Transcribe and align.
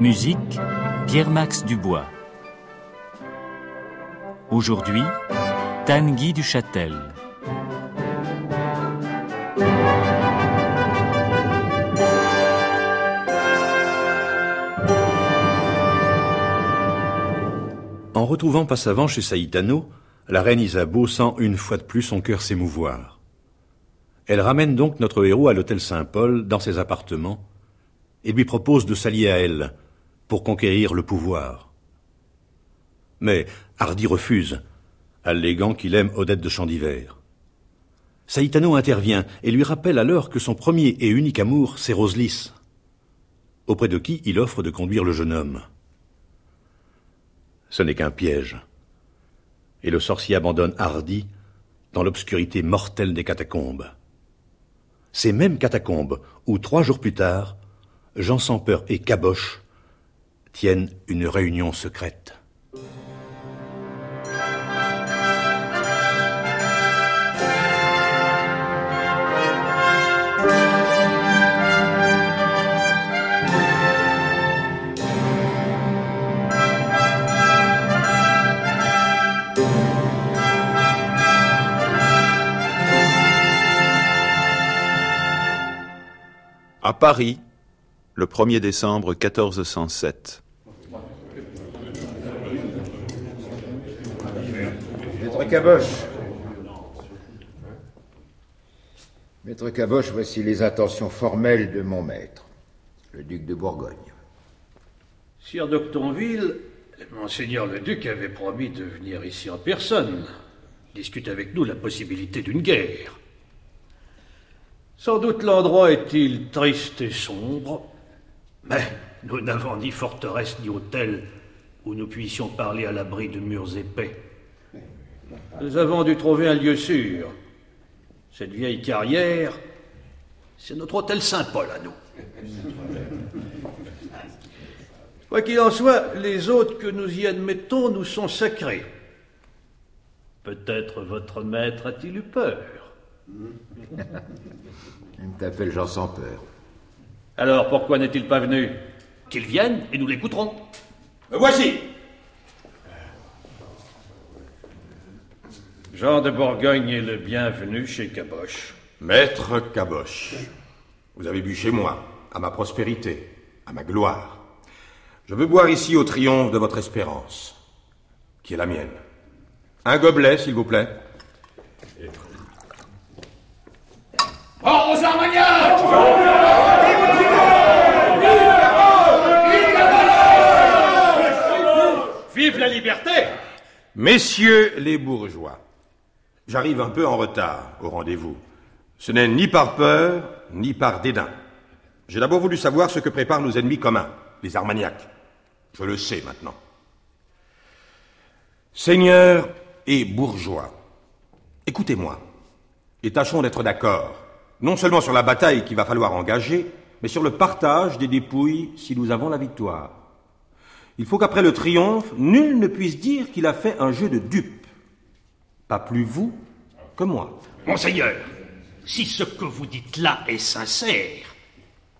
Musique 0.00 0.58
Pierre-Max 1.06 1.64
Dubois. 1.64 2.04
Aujourd'hui, 4.50 5.02
Tanguy 5.86 6.32
du 6.32 6.42
Châtel. 6.42 6.92
En 18.14 18.26
retrouvant 18.26 18.66
Passavant 18.66 19.06
chez 19.06 19.22
Saïtano, 19.22 19.88
la 20.28 20.42
reine 20.42 20.60
Isabeau 20.60 21.06
sent 21.06 21.34
une 21.38 21.56
fois 21.56 21.76
de 21.76 21.84
plus 21.84 22.02
son 22.02 22.20
cœur 22.20 22.42
s'émouvoir. 22.42 23.20
Elle 24.26 24.40
ramène 24.40 24.74
donc 24.74 24.98
notre 24.98 25.24
héros 25.24 25.48
à 25.48 25.54
l'hôtel 25.54 25.80
Saint-Paul, 25.80 26.48
dans 26.48 26.58
ses 26.58 26.78
appartements, 26.78 27.46
et 28.24 28.32
lui 28.32 28.44
propose 28.44 28.86
de 28.86 28.94
s'allier 28.94 29.30
à 29.30 29.38
elle 29.38 29.72
pour 30.34 30.42
conquérir 30.42 30.94
le 30.94 31.04
pouvoir. 31.04 31.72
Mais 33.20 33.46
Hardy 33.78 34.08
refuse, 34.08 34.62
alléguant 35.22 35.74
qu'il 35.74 35.94
aime 35.94 36.10
Odette 36.16 36.40
de 36.40 36.48
Chandivert. 36.48 37.20
Saïtano 38.26 38.74
intervient 38.74 39.26
et 39.44 39.52
lui 39.52 39.62
rappelle 39.62 39.96
alors 39.96 40.30
que 40.30 40.40
son 40.40 40.56
premier 40.56 40.88
et 40.88 41.08
unique 41.08 41.38
amour, 41.38 41.78
c'est 41.78 41.92
Roselis, 41.92 42.52
auprès 43.68 43.86
de 43.86 43.96
qui 43.96 44.22
il 44.24 44.40
offre 44.40 44.64
de 44.64 44.70
conduire 44.70 45.04
le 45.04 45.12
jeune 45.12 45.32
homme. 45.32 45.62
Ce 47.70 47.84
n'est 47.84 47.94
qu'un 47.94 48.10
piège. 48.10 48.56
Et 49.84 49.90
le 49.92 50.00
sorcier 50.00 50.34
abandonne 50.34 50.74
Hardy 50.78 51.28
dans 51.92 52.02
l'obscurité 52.02 52.64
mortelle 52.64 53.14
des 53.14 53.22
catacombes. 53.22 53.86
Ces 55.12 55.32
mêmes 55.32 55.58
catacombes 55.58 56.18
où, 56.48 56.58
trois 56.58 56.82
jours 56.82 56.98
plus 56.98 57.14
tard, 57.14 57.56
Jean 58.16 58.40
sans 58.40 58.58
peur 58.58 58.84
et 58.88 58.98
Caboche 58.98 59.60
tiennent 60.54 60.88
une 61.08 61.26
réunion 61.26 61.72
secrète. 61.72 62.38
À 86.80 86.92
Paris, 86.92 87.40
le 88.14 88.26
1er 88.26 88.60
décembre 88.60 89.14
1407. 89.14 90.43
Maître 95.36 95.50
Caboche. 95.50 96.04
Maître 99.44 99.70
Caboche, 99.70 100.10
voici 100.12 100.44
les 100.44 100.62
intentions 100.62 101.10
formelles 101.10 101.72
de 101.72 101.82
mon 101.82 102.02
maître, 102.02 102.46
le 103.10 103.24
duc 103.24 103.44
de 103.44 103.54
Bourgogne. 103.54 103.96
Sire 105.40 105.66
d'Octonville, 105.66 106.56
Monseigneur 107.10 107.66
le 107.66 107.80
duc 107.80 108.06
avait 108.06 108.28
promis 108.28 108.70
de 108.70 108.84
venir 108.84 109.24
ici 109.24 109.50
en 109.50 109.58
personne, 109.58 110.24
discuter 110.94 111.32
avec 111.32 111.52
nous 111.52 111.64
la 111.64 111.74
possibilité 111.74 112.40
d'une 112.40 112.62
guerre. 112.62 113.18
Sans 114.96 115.18
doute 115.18 115.42
l'endroit 115.42 115.90
est-il 115.90 116.50
triste 116.50 117.00
et 117.00 117.10
sombre, 117.10 117.90
mais 118.62 118.86
nous 119.24 119.40
n'avons 119.40 119.76
ni 119.78 119.90
forteresse 119.90 120.58
ni 120.62 120.68
hôtel 120.68 121.24
où 121.84 121.94
nous 121.94 122.06
puissions 122.06 122.48
parler 122.48 122.86
à 122.86 122.92
l'abri 122.92 123.28
de 123.28 123.40
murs 123.40 123.76
épais. 123.76 124.16
Nous 125.60 125.76
avons 125.76 126.04
dû 126.04 126.16
trouver 126.16 126.48
un 126.48 126.54
lieu 126.54 126.76
sûr. 126.76 127.30
Cette 128.32 128.50
vieille 128.50 128.82
carrière, 128.82 129.52
c'est 130.58 130.74
notre 130.74 130.96
hôtel 130.96 131.22
Saint-Paul 131.22 131.68
à 131.70 131.78
nous. 131.78 131.92
Quoi 135.28 135.42
qu'il 135.42 135.58
en 135.60 135.70
soit, 135.70 136.14
les 136.16 136.48
hôtes 136.48 136.78
que 136.78 136.86
nous 136.86 137.18
y 137.18 137.26
admettons 137.26 137.90
nous 137.90 138.04
sont 138.04 138.28
sacrés. 138.28 138.84
Peut-être 140.42 141.02
votre 141.02 141.42
maître 141.42 141.86
a-t-il 141.86 142.16
eu 142.18 142.22
peur 142.22 142.92
Il 145.18 145.30
t'appelle 145.38 145.72
Jean 145.72 145.86
sans 145.86 146.08
peur. 146.08 146.42
Alors 147.36 147.68
pourquoi 147.68 147.98
n'est-il 147.98 148.28
pas 148.28 148.40
venu? 148.40 148.70
Qu'il 149.30 149.44
vienne 149.46 149.80
et 149.92 149.98
nous 149.98 150.06
l'écouterons. 150.06 150.54
Me 151.30 151.38
voici 151.38 151.80
Jean 155.94 156.20
de 156.20 156.30
Bourgogne 156.30 156.88
est 156.88 157.00
le 157.00 157.18
bienvenu 157.18 157.86
chez 157.86 158.08
Caboche. 158.08 158.74
Maître 159.00 159.60
Caboche, 159.72 160.34
vous 161.14 161.28
avez 161.28 161.40
bu 161.40 161.54
chez 161.54 161.70
moi, 161.70 162.04
à 162.32 162.40
ma 162.40 162.50
prospérité, 162.50 163.28
à 163.64 163.72
ma 163.72 163.84
gloire. 163.84 164.38
Je 165.26 165.36
veux 165.36 165.46
boire 165.46 165.68
ici 165.68 165.94
au 165.96 166.02
triomphe 166.02 166.50
de 166.50 166.58
votre 166.58 166.78
espérance, 166.78 167.54
qui 168.42 168.54
est 168.54 168.56
la 168.56 168.66
mienne. 168.66 168.90
Un 169.84 169.98
gobelet, 169.98 170.36
s'il 170.36 170.54
vous 170.54 170.64
plaît. 170.64 170.88
Mort 174.64 174.90
aux 174.90 175.04
Armagnacs 175.04 175.80
Vive 182.34 182.58
la 182.58 182.68
liberté 182.68 183.10
Messieurs 183.94 184.72
les 184.78 184.98
bourgeois, 184.98 185.63
j'arrive 186.46 186.80
un 186.80 186.90
peu 186.90 187.06
en 187.06 187.16
retard 187.16 187.72
au 187.80 187.90
rendez-vous. 187.90 188.36
Ce 188.98 189.12
n'est 189.12 189.28
ni 189.28 189.48
par 189.48 189.76
peur, 189.76 190.22
ni 190.52 190.74
par 190.74 191.00
dédain. 191.00 191.28
J'ai 192.08 192.20
d'abord 192.20 192.40
voulu 192.40 192.56
savoir 192.56 192.90
ce 192.90 193.00
que 193.00 193.08
préparent 193.08 193.40
nos 193.40 193.52
ennemis 193.52 193.78
communs, 193.78 194.08
les 194.42 194.56
Armagnacs. 194.56 195.08
Je 195.72 195.84
le 195.84 195.96
sais 195.96 196.22
maintenant. 196.24 196.54
Seigneurs 198.72 199.48
et 199.86 200.04
bourgeois, 200.04 200.72
écoutez-moi 201.66 202.20
et 203.04 203.12
tâchons 203.12 203.42
d'être 203.42 203.62
d'accord, 203.62 204.16
non 204.62 204.76
seulement 204.76 205.02
sur 205.02 205.12
la 205.12 205.22
bataille 205.22 205.64
qu'il 205.64 205.76
va 205.76 205.84
falloir 205.84 206.14
engager, 206.14 206.66
mais 207.02 207.08
sur 207.08 207.22
le 207.22 207.32
partage 207.32 207.98
des 207.98 208.08
dépouilles 208.08 208.70
si 208.76 208.96
nous 208.96 209.10
avons 209.10 209.28
la 209.28 209.36
victoire. 209.36 209.90
Il 210.96 211.04
faut 211.04 211.18
qu'après 211.18 211.42
le 211.42 211.52
triomphe, 211.52 212.12
nul 212.16 212.58
ne 212.58 212.66
puisse 212.66 212.98
dire 212.98 213.30
qu'il 213.30 213.46
a 213.46 213.52
fait 213.52 213.76
un 213.78 213.92
jeu 213.92 214.08
de 214.08 214.18
dupe. 214.18 214.63
Pas 215.68 215.78
plus 215.78 216.04
vous 216.04 216.32
que 216.96 217.04
moi. 217.04 217.40
Monseigneur, 217.66 218.14
si 218.84 219.06
ce 219.06 219.24
que 219.24 219.44
vous 219.44 219.66
dites 219.66 219.96
là 219.96 220.20
est 220.28 220.38
sincère, 220.38 221.34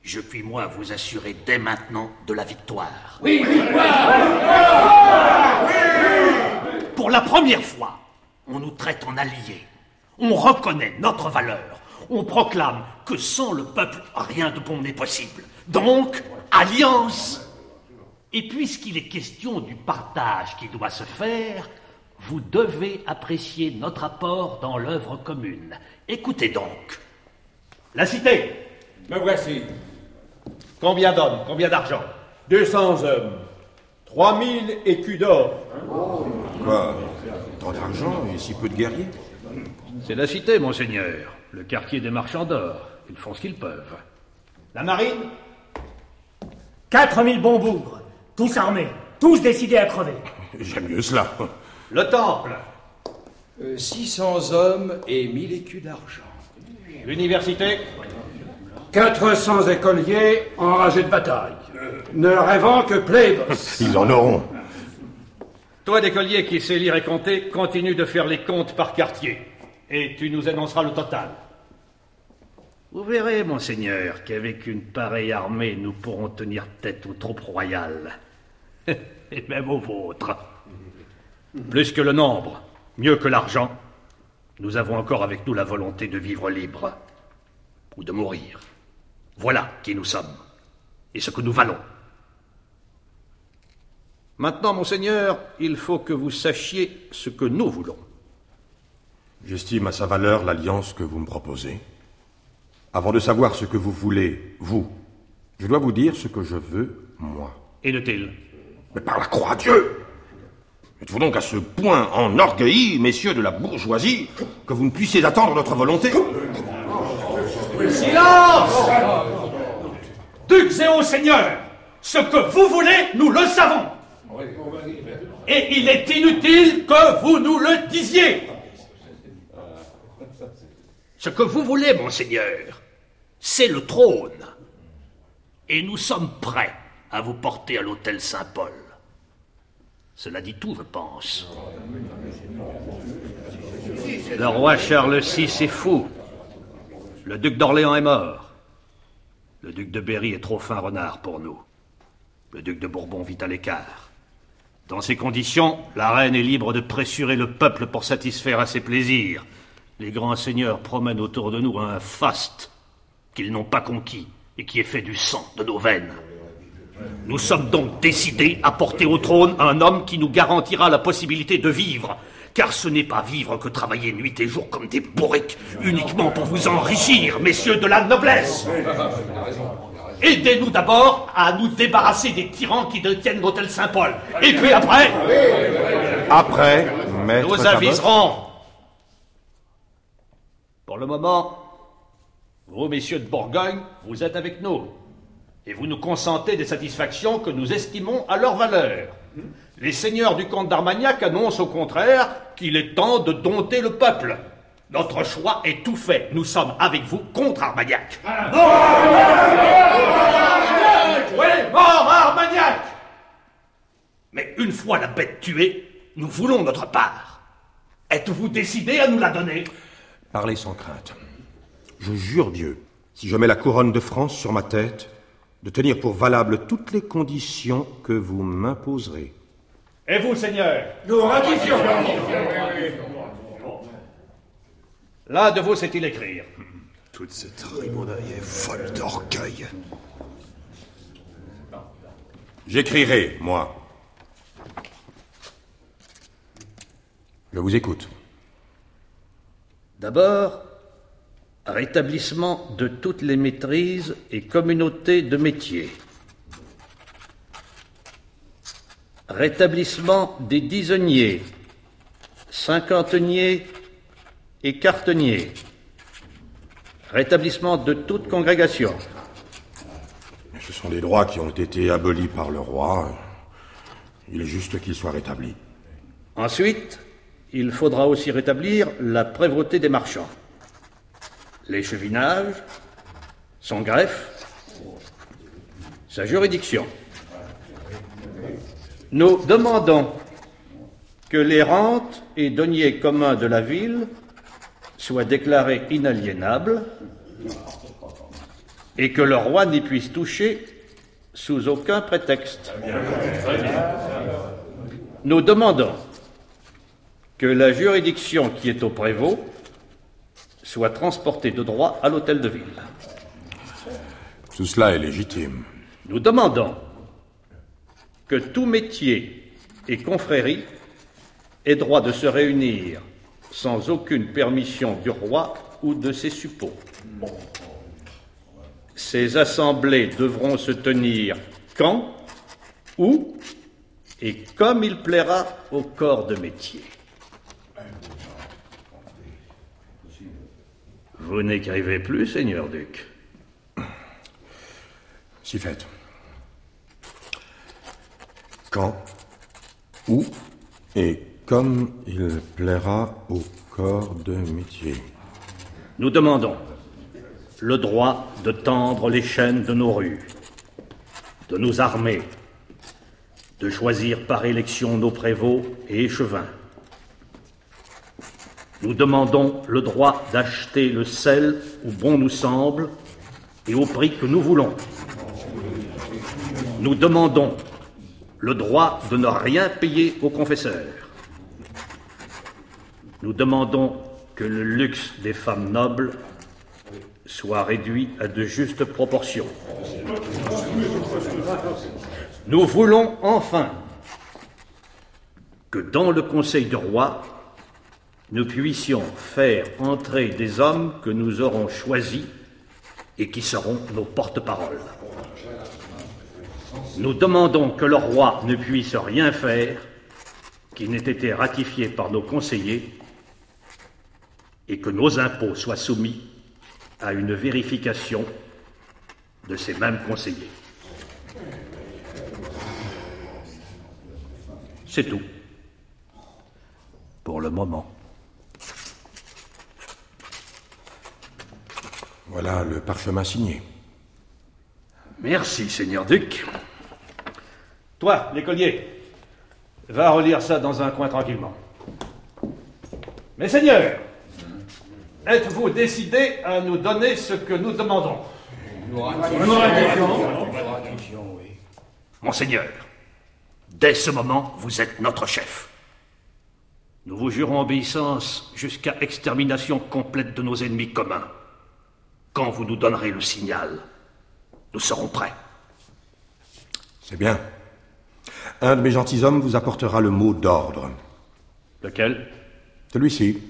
je 0.02 0.20
puis 0.20 0.42
moi 0.42 0.66
vous 0.66 0.92
assurer 0.92 1.34
dès 1.46 1.58
maintenant 1.58 2.10
de 2.26 2.34
la 2.34 2.44
victoire. 2.44 3.18
Oui, 3.22 3.42
victoire 3.42 4.10
Pour 6.94 7.10
la 7.10 7.22
première 7.22 7.62
fois, 7.62 7.98
on 8.46 8.60
nous 8.60 8.72
traite 8.72 9.04
en 9.06 9.16
alliés. 9.16 9.64
On 10.18 10.34
reconnaît 10.34 10.94
notre 10.98 11.30
valeur. 11.30 11.80
On 12.10 12.22
proclame 12.22 12.84
que 13.06 13.16
sans 13.16 13.52
le 13.52 13.64
peuple, 13.64 14.02
rien 14.14 14.50
de 14.50 14.60
bon 14.60 14.82
n'est 14.82 14.92
possible. 14.92 15.42
Donc, 15.68 16.22
alliance 16.50 17.40
Et 18.32 18.46
puisqu'il 18.46 18.98
est 18.98 19.08
question 19.08 19.60
du 19.60 19.74
partage 19.74 20.56
qui 20.58 20.68
doit 20.68 20.90
se 20.90 21.04
faire, 21.04 21.68
vous 22.20 22.40
devez 22.40 23.02
apprécier 23.06 23.70
notre 23.78 24.04
apport 24.04 24.58
dans 24.60 24.78
l'œuvre 24.78 25.16
commune. 25.16 25.78
Écoutez 26.08 26.48
donc. 26.48 26.98
La 27.94 28.06
cité 28.06 28.52
Me 29.10 29.18
voici. 29.18 29.62
Combien 30.80 31.12
d'hommes 31.12 31.40
Combien 31.46 31.68
d'argent? 31.68 32.02
200 32.48 33.04
hommes. 33.04 33.32
3000 34.06 34.78
écus 34.86 35.18
d'or. 35.18 35.52
Quoi? 36.62 36.96
Tant 37.60 37.72
d'argent 37.72 38.24
et 38.34 38.38
si 38.38 38.54
peu 38.54 38.68
de 38.68 38.74
guerriers? 38.74 39.08
C'est 40.06 40.14
la 40.14 40.26
cité, 40.26 40.58
monseigneur. 40.58 41.34
Le 41.52 41.64
quartier 41.64 42.00
des 42.00 42.10
marchands 42.10 42.44
d'or. 42.44 42.88
Ils 43.10 43.16
font 43.16 43.34
ce 43.34 43.40
qu'ils 43.40 43.54
peuvent. 43.54 43.96
La 44.74 44.82
marine? 44.82 45.30
4000 46.90 47.40
bons 47.40 47.58
bougres, 47.58 48.00
Tous 48.36 48.56
armés, 48.56 48.88
tous 49.20 49.40
décidés 49.40 49.76
à 49.78 49.86
crever. 49.86 50.14
J'aime 50.60 50.88
mieux 50.88 51.02
cela. 51.02 51.26
Le 51.94 52.10
temple. 52.10 52.50
600 53.76 54.52
Euh, 54.52 54.52
hommes 54.52 55.00
et 55.06 55.28
1000 55.28 55.52
écus 55.52 55.80
d'argent. 55.80 56.22
L'université. 57.06 57.78
400 58.90 59.68
écoliers 59.68 60.42
enragés 60.58 61.04
de 61.04 61.08
bataille, 61.08 61.54
ne 62.12 62.30
rêvant 62.30 62.82
que 62.82 62.94
plébos. 62.94 63.44
Ils 63.80 63.96
en 63.96 64.10
auront. 64.10 64.42
Toi, 65.84 66.00
d'écolier 66.00 66.44
qui 66.46 66.60
sais 66.60 66.80
lire 66.80 66.96
et 66.96 67.04
compter, 67.04 67.48
continue 67.48 67.94
de 67.94 68.04
faire 68.04 68.26
les 68.26 68.38
comptes 68.38 68.74
par 68.74 68.92
quartier. 68.94 69.38
Et 69.88 70.16
tu 70.18 70.30
nous 70.30 70.48
annonceras 70.48 70.82
le 70.82 70.94
total. 70.94 71.28
Vous 72.90 73.04
verrez, 73.04 73.44
monseigneur, 73.44 74.24
qu'avec 74.24 74.66
une 74.66 74.82
pareille 74.82 75.30
armée, 75.30 75.76
nous 75.76 75.92
pourrons 75.92 76.28
tenir 76.28 76.66
tête 76.80 77.06
aux 77.06 77.14
troupes 77.14 77.40
royales. 77.40 78.18
et 78.88 79.44
même 79.48 79.70
aux 79.70 79.78
vôtres. 79.78 80.36
Plus 81.70 81.92
que 81.92 82.00
le 82.00 82.12
nombre, 82.12 82.62
mieux 82.98 83.16
que 83.16 83.28
l'argent, 83.28 83.70
nous 84.58 84.76
avons 84.76 84.96
encore 84.96 85.22
avec 85.22 85.46
nous 85.46 85.54
la 85.54 85.64
volonté 85.64 86.08
de 86.08 86.18
vivre 86.18 86.50
libre. 86.50 86.96
Ou 87.96 88.02
de 88.02 88.10
mourir. 88.10 88.58
Voilà 89.36 89.70
qui 89.84 89.94
nous 89.94 90.04
sommes. 90.04 90.36
Et 91.14 91.20
ce 91.20 91.30
que 91.30 91.40
nous 91.40 91.52
valons. 91.52 91.78
Maintenant, 94.38 94.74
monseigneur, 94.74 95.38
il 95.60 95.76
faut 95.76 96.00
que 96.00 96.12
vous 96.12 96.30
sachiez 96.30 97.06
ce 97.12 97.30
que 97.30 97.44
nous 97.44 97.70
voulons. 97.70 97.96
J'estime 99.44 99.86
à 99.86 99.92
sa 99.92 100.06
valeur 100.06 100.44
l'alliance 100.44 100.92
que 100.92 101.04
vous 101.04 101.20
me 101.20 101.26
proposez. 101.26 101.78
Avant 102.92 103.12
de 103.12 103.20
savoir 103.20 103.54
ce 103.54 103.64
que 103.64 103.76
vous 103.76 103.92
voulez, 103.92 104.56
vous, 104.58 104.90
je 105.60 105.68
dois 105.68 105.78
vous 105.78 105.92
dire 105.92 106.16
ce 106.16 106.26
que 106.26 106.42
je 106.42 106.56
veux, 106.56 107.14
moi. 107.18 107.54
Et 107.84 107.92
de-t-il? 107.92 108.32
Mais 108.94 109.00
par 109.00 109.20
la 109.20 109.26
croix 109.26 109.52
à 109.52 109.56
Dieu 109.56 110.04
Êtes-vous 111.04 111.18
donc 111.18 111.36
à 111.36 111.42
ce 111.42 111.56
point 111.56 112.08
enorgueillis, 112.14 112.98
messieurs 112.98 113.34
de 113.34 113.42
la 113.42 113.50
bourgeoisie, 113.50 114.30
que 114.66 114.72
vous 114.72 114.86
ne 114.86 114.90
puissiez 114.90 115.22
attendre 115.22 115.54
notre 115.54 115.74
volonté? 115.74 116.10
Silence 117.90 118.88
Ducs 120.48 120.80
et 120.80 120.88
hauts 120.88 121.02
seigneurs, 121.02 121.58
ce 122.00 122.16
que 122.16 122.50
vous 122.50 122.68
voulez, 122.70 123.08
nous 123.16 123.28
le 123.28 123.44
savons. 123.44 123.84
Et 125.46 125.76
il 125.76 125.90
est 125.90 126.08
inutile 126.08 126.86
que 126.86 127.22
vous 127.22 127.38
nous 127.38 127.58
le 127.58 127.86
disiez. 127.88 128.48
Ce 131.18 131.28
que 131.28 131.42
vous 131.42 131.64
voulez, 131.64 131.92
monseigneur, 131.92 132.80
c'est 133.38 133.68
le 133.68 133.84
trône. 133.84 134.30
Et 135.68 135.82
nous 135.82 135.98
sommes 135.98 136.30
prêts 136.40 136.72
à 137.10 137.20
vous 137.20 137.34
porter 137.34 137.76
à 137.76 137.82
l'hôtel 137.82 138.22
Saint-Paul. 138.22 138.72
Cela 140.16 140.40
dit 140.40 140.54
tout, 140.54 140.74
je 140.76 140.82
pense. 140.82 141.48
Le 144.38 144.46
roi 144.46 144.76
Charles 144.76 145.20
VI 145.20 145.44
est 145.44 145.68
fou. 145.68 146.08
Le 147.24 147.38
duc 147.38 147.56
d'Orléans 147.56 147.94
est 147.94 148.00
mort. 148.00 148.52
Le 149.62 149.72
duc 149.72 149.90
de 149.90 150.00
Berry 150.00 150.32
est 150.32 150.42
trop 150.42 150.58
fin 150.58 150.78
renard 150.78 151.20
pour 151.22 151.40
nous. 151.40 151.60
Le 152.52 152.62
duc 152.62 152.78
de 152.78 152.86
Bourbon 152.86 153.22
vit 153.22 153.38
à 153.40 153.46
l'écart. 153.46 154.10
Dans 154.88 155.00
ces 155.00 155.16
conditions, 155.16 155.78
la 155.96 156.12
reine 156.12 156.34
est 156.34 156.42
libre 156.42 156.72
de 156.72 156.80
pressurer 156.80 157.36
le 157.36 157.52
peuple 157.52 157.86
pour 157.86 158.04
satisfaire 158.04 158.60
à 158.60 158.66
ses 158.66 158.80
plaisirs. 158.80 159.44
Les 159.98 160.10
grands 160.10 160.36
seigneurs 160.36 160.80
promènent 160.80 161.20
autour 161.20 161.50
de 161.50 161.60
nous 161.60 161.78
un 161.78 161.98
faste 161.98 162.70
qu'ils 163.34 163.50
n'ont 163.50 163.64
pas 163.64 163.80
conquis 163.80 164.28
et 164.58 164.66
qui 164.66 164.80
est 164.80 164.84
fait 164.84 165.02
du 165.02 165.14
sang 165.14 165.44
de 165.56 165.64
nos 165.64 165.78
veines. 165.78 166.12
Nous 167.26 167.38
sommes 167.38 167.70
donc 167.70 168.00
décidés 168.00 168.58
à 168.62 168.72
porter 168.72 169.06
au 169.06 169.18
trône 169.18 169.56
un 169.58 169.80
homme 169.80 170.04
qui 170.04 170.18
nous 170.18 170.28
garantira 170.28 170.88
la 170.90 170.98
possibilité 170.98 171.58
de 171.58 171.68
vivre. 171.68 172.16
Car 172.52 172.72
ce 172.72 172.88
n'est 172.88 173.04
pas 173.04 173.22
vivre 173.22 173.56
que 173.56 173.68
travailler 173.68 174.12
nuit 174.12 174.34
et 174.38 174.46
jour 174.46 174.70
comme 174.70 174.86
des 174.86 175.00
bourriques, 175.00 175.58
uniquement 175.82 176.30
pour 176.30 176.44
vous 176.44 176.68
enrichir, 176.68 177.40
messieurs 177.40 177.76
de 177.76 177.86
la 177.86 178.04
noblesse. 178.04 178.68
Aidez-nous 180.22 180.70
d'abord 180.70 181.32
à 181.34 181.52
nous 181.54 181.68
débarrasser 181.68 182.30
des 182.30 182.48
tyrans 182.48 182.86
qui 182.86 183.00
détiennent 183.00 183.40
l'hôtel 183.40 183.68
Saint-Paul. 183.68 184.14
Et 184.40 184.52
puis 184.54 184.72
après, 184.72 185.10
Après, 186.30 186.86
maître 187.26 187.48
nous 187.48 187.66
aviserons. 187.66 188.36
Pour 190.86 190.98
le 190.98 191.06
moment, 191.06 191.58
vous, 192.68 192.88
messieurs 192.88 193.18
de 193.18 193.26
Bourgogne, 193.26 193.80
vous 194.06 194.22
êtes 194.22 194.36
avec 194.36 194.60
nous. 194.62 194.88
Et 195.66 195.72
vous 195.72 195.86
nous 195.86 195.98
consentez 195.98 196.56
des 196.56 196.66
satisfactions 196.66 197.38
que 197.38 197.50
nous 197.50 197.72
estimons 197.72 198.26
à 198.28 198.36
leur 198.36 198.56
valeur. 198.56 199.08
Les 199.78 199.92
seigneurs 199.92 200.36
du 200.36 200.46
comte 200.46 200.68
d'Armagnac 200.68 201.22
annoncent 201.22 201.62
au 201.62 201.66
contraire 201.66 202.28
qu'il 202.54 202.76
est 202.76 202.94
temps 202.94 203.18
de 203.18 203.32
dompter 203.32 203.80
le 203.80 203.94
peuple. 203.94 204.36
Notre 204.90 205.24
choix 205.24 205.62
est 205.64 205.82
tout 205.82 205.96
fait. 205.96 206.28
Nous 206.32 206.44
sommes 206.44 206.74
avec 206.78 207.02
vous 207.04 207.18
contre 207.32 207.62
Armagnac. 207.62 208.20
Oui, 211.36 211.46
mort 211.72 212.08
Armagnac 212.08 212.80
Mais 214.32 214.54
une 214.58 214.70
fois 214.70 214.98
la 214.98 215.08
bête 215.08 215.40
tuée, 215.40 215.88
nous 216.16 216.28
voulons 216.28 216.62
notre 216.62 216.90
part. 216.90 217.40
Êtes-vous 218.10 218.48
décidé 218.48 219.00
à 219.00 219.08
nous 219.08 219.18
la 219.18 219.30
donner? 219.30 219.64
Parlez 220.30 220.56
sans 220.56 220.74
crainte. 220.74 221.14
Je 221.98 222.12
jure 222.12 222.50
Dieu, 222.52 222.78
si 223.14 223.28
je 223.28 223.36
mets 223.36 223.46
la 223.46 223.56
couronne 223.56 223.92
de 223.92 224.00
France 224.00 224.36
sur 224.36 224.52
ma 224.52 224.62
tête, 224.62 225.08
de 225.64 225.70
tenir 225.70 225.98
pour 225.98 226.12
valables 226.12 226.66
toutes 226.66 226.92
les 226.92 227.00
conditions 227.00 227.86
que 228.02 228.12
vous 228.12 228.42
m'imposerez. 228.42 229.32
Et 230.06 230.18
vous, 230.18 230.36
seigneur? 230.36 230.84
Nous 231.08 231.22
ratifions. 231.22 231.78
L'un 235.26 235.50
de 235.52 235.60
vous 235.62 235.74
sait-il 235.74 236.04
écrire? 236.04 236.44
Toute 237.12 237.30
cette 237.30 237.62
rimonnaille 237.62 238.32
est 238.36 238.42
folle 238.42 238.92
d'orgueil. 238.92 239.66
J'écrirai, 242.66 243.38
moi. 243.40 243.74
Je 247.54 247.58
vous 247.58 247.74
écoute. 247.74 248.10
D'abord, 249.98 250.63
rétablissement 251.66 252.74
de 252.76 252.88
toutes 252.88 253.22
les 253.22 253.36
maîtrises 253.36 254.14
et 254.30 254.42
communautés 254.42 255.22
de 255.22 255.36
métiers. 255.36 255.90
Rétablissement 259.28 260.36
des 260.40 260.60
disonniers, 260.60 261.42
cinquanteniers 262.50 263.66
et 264.62 264.78
quarteniers. 264.78 265.52
Rétablissement 267.10 267.76
de 267.78 267.94
toute 267.94 268.28
congrégation. 268.28 268.94
Ce 270.60 270.72
sont 270.72 270.88
des 270.88 271.00
droits 271.00 271.24
qui 271.24 271.40
ont 271.40 271.50
été 271.50 271.90
abolis 271.90 272.28
par 272.28 272.50
le 272.50 272.60
roi. 272.60 273.16
Il 274.30 274.40
est 274.40 274.46
juste 274.46 274.80
qu'ils 274.80 274.94
soient 274.94 275.10
rétablis. 275.10 275.54
Ensuite, 276.36 276.98
il 277.52 277.70
faudra 277.70 278.08
aussi 278.08 278.30
rétablir 278.30 278.88
la 279.00 279.24
prévôté 279.24 279.78
des 279.78 279.88
marchands. 279.88 280.28
L'échevinage, 281.68 282.54
son 283.60 283.80
greffe, 283.80 284.30
sa 286.08 286.26
juridiction. 286.26 286.86
Nous 289.10 289.44
demandons 289.46 290.12
que 291.30 291.38
les 291.38 291.62
rentes 291.62 292.22
et 292.36 292.50
deniers 292.50 293.00
communs 293.00 293.34
de 293.34 293.46
la 293.46 293.60
ville 293.60 294.06
soient 294.98 295.24
déclarés 295.24 295.82
inaliénables 295.90 296.82
et 298.98 299.12
que 299.12 299.22
le 299.22 299.36
roi 299.36 299.66
n'y 299.66 299.80
puisse 299.80 300.12
toucher 300.12 300.66
sous 301.32 301.68
aucun 301.68 302.00
prétexte. 302.00 302.72
Nous 305.24 305.40
demandons 305.40 305.94
que 307.38 307.46
la 307.46 307.72
juridiction 307.72 308.50
qui 308.50 308.68
est 308.68 308.82
au 308.82 308.90
prévôt 308.90 309.44
soit 310.74 310.90
transportée 310.90 311.52
de 311.52 311.62
droit 311.62 312.00
à 312.02 312.08
l'hôtel 312.08 312.40
de 312.40 312.48
ville. 312.48 312.82
Tout 314.56 314.66
cela 314.66 314.90
est 314.90 314.98
légitime. 314.98 315.62
Nous 316.08 316.18
demandons 316.18 316.74
que 318.26 318.34
tout 318.34 318.66
métier 318.66 319.52
et 319.86 319.98
confrérie 319.98 320.64
ait 321.64 321.76
droit 321.76 322.00
de 322.00 322.10
se 322.10 322.26
réunir 322.26 323.02
sans 323.52 323.88
aucune 323.88 324.32
permission 324.32 324.98
du 325.00 325.10
roi 325.10 325.54
ou 325.80 325.94
de 325.94 326.10
ses 326.10 326.30
suppôts. 326.30 326.76
Ces 328.96 329.36
assemblées 329.36 330.08
devront 330.08 330.58
se 330.58 330.72
tenir 330.72 331.36
quand, 331.76 332.16
où 332.98 333.36
et 334.20 334.42
comme 334.56 334.82
il 334.82 335.02
plaira 335.02 335.46
au 335.70 335.82
corps 335.82 336.26
de 336.26 336.34
métier. 336.34 336.82
Vous 341.26 341.42
n'écrivez 341.42 341.98
plus, 341.98 342.26
Seigneur 342.26 342.68
Duc. 342.68 343.06
Si 345.42 345.58
fait. 345.58 345.86
Quand 348.70 348.94
Où 350.06 350.24
Et 350.94 351.22
comme 351.46 351.92
il 352.06 352.40
plaira 352.56 353.26
au 353.30 353.42
corps 353.70 354.14
de 354.16 354.34
métier. 354.34 354.94
Nous 355.98 356.10
demandons 356.10 356.56
le 357.60 357.78
droit 357.78 358.30
de 358.44 358.52
tendre 358.52 359.08
les 359.08 359.22
chaînes 359.22 359.62
de 359.62 359.72
nos 359.72 359.92
rues, 359.94 360.20
de 361.48 361.56
nos 361.56 361.80
armées, 361.80 362.22
de 363.60 363.70
choisir 363.70 364.26
par 364.26 364.44
élection 364.44 364.98
nos 364.98 365.10
prévôts 365.10 365.62
et 365.88 366.04
échevins. 366.04 366.48
Nous 368.84 368.92
demandons 368.92 369.62
le 369.66 369.80
droit 369.80 370.22
d'acheter 370.30 370.90
le 370.90 371.04
sel 371.04 371.56
où 371.86 371.90
bon 371.90 372.18
nous 372.18 372.28
semble 372.28 372.90
et 373.66 373.74
au 373.74 373.86
prix 373.86 374.14
que 374.18 374.26
nous 374.26 374.42
voulons. 374.42 374.74
Nous 376.80 376.94
demandons 376.94 377.56
le 378.40 378.54
droit 378.54 379.00
de 379.10 379.16
ne 379.16 379.26
rien 379.26 379.70
payer 379.70 380.18
aux 380.20 380.28
confesseurs. 380.28 380.84
Nous 383.22 383.32
demandons 383.32 383.96
que 384.34 384.44
le 384.44 384.62
luxe 384.62 385.14
des 385.22 385.32
femmes 385.32 385.72
nobles 385.72 386.12
soit 387.24 387.64
réduit 387.64 388.10
à 388.20 388.28
de 388.28 388.42
justes 388.42 388.84
proportions. 388.84 389.46
Nous 392.46 392.66
voulons 392.66 393.16
enfin 393.22 393.70
que 395.70 395.78
dans 395.78 396.10
le 396.10 396.20
Conseil 396.20 396.66
du 396.66 396.76
roi, 396.76 397.22
nous 398.32 398.46
puissions 398.46 399.02
faire 399.02 399.66
entrer 399.78 400.28
des 400.28 400.60
hommes 400.60 400.94
que 401.02 401.10
nous 401.10 401.40
aurons 401.40 401.68
choisis 401.68 402.24
et 403.18 403.30
qui 403.30 403.42
seront 403.42 403.78
nos 403.94 404.04
porte-paroles. 404.04 404.80
Nous 406.98 407.14
demandons 407.14 407.70
que 407.70 407.84
le 407.84 407.96
roi 407.96 408.42
ne 408.44 408.56
puisse 408.56 408.96
rien 408.96 409.30
faire 409.32 409.80
qui 410.74 410.88
n'ait 410.88 410.98
été 410.98 411.32
ratifié 411.32 411.88
par 411.88 412.10
nos 412.10 412.22
conseillers 412.22 412.98
et 414.68 414.80
que 414.80 414.90
nos 414.90 415.18
impôts 415.20 415.54
soient 415.54 415.76
soumis 415.76 416.22
à 417.00 417.12
une 417.12 417.34
vérification 417.34 418.24
de 419.48 419.56
ces 419.56 419.74
mêmes 419.74 420.00
conseillers. 420.08 420.50
C'est 424.86 425.04
tout. 425.04 425.22
Pour 427.22 427.40
le 427.40 427.50
moment. 427.50 427.90
Voilà 432.34 432.64
le 432.64 432.80
parchemin 432.80 433.22
signé. 433.22 433.62
Merci, 435.22 435.70
Seigneur 435.70 436.04
Duc. 436.04 436.44
Toi, 438.00 438.32
l'écolier, 438.34 439.02
va 439.88 440.10
relire 440.10 440.42
ça 440.42 440.58
dans 440.58 440.82
un 440.82 440.90
coin 440.90 441.08
tranquillement. 441.08 441.54
Mais 443.38 443.48
Seigneur, 443.48 444.00
êtes-vous 445.24 445.70
décidé 445.70 446.40
à 446.44 446.60
nous 446.60 446.76
donner 446.76 447.14
ce 447.14 447.34
que 447.34 447.54
nous 447.54 447.70
demandons? 447.70 448.18
Monseigneur, 452.20 452.64
dès 453.68 453.94
ce 453.94 454.10
moment, 454.10 454.56
vous 454.58 454.80
êtes 454.80 454.98
notre 454.98 455.26
chef. 455.26 455.68
Nous 457.06 457.16
vous 457.16 457.30
jurons 457.30 457.60
obéissance 457.60 458.52
jusqu'à 458.56 458.96
extermination 459.00 459.78
complète 459.78 460.34
de 460.34 460.42
nos 460.42 460.56
ennemis 460.56 460.92
communs. 460.92 461.28
Quand 462.34 462.50
vous 462.50 462.64
nous 462.64 462.74
donnerez 462.74 463.12
le 463.12 463.20
signal, 463.20 463.78
nous 464.74 464.80
serons 464.80 465.06
prêts. 465.06 465.32
C'est 467.00 467.16
bien. 467.16 467.38
Un 468.60 468.74
de 468.74 468.80
mes 468.82 468.90
gentilshommes 468.90 469.40
vous 469.40 469.54
apportera 469.54 470.00
le 470.00 470.10
mot 470.10 470.34
d'ordre. 470.34 470.90
Lequel? 471.82 472.28
Celui-ci. 472.92 473.40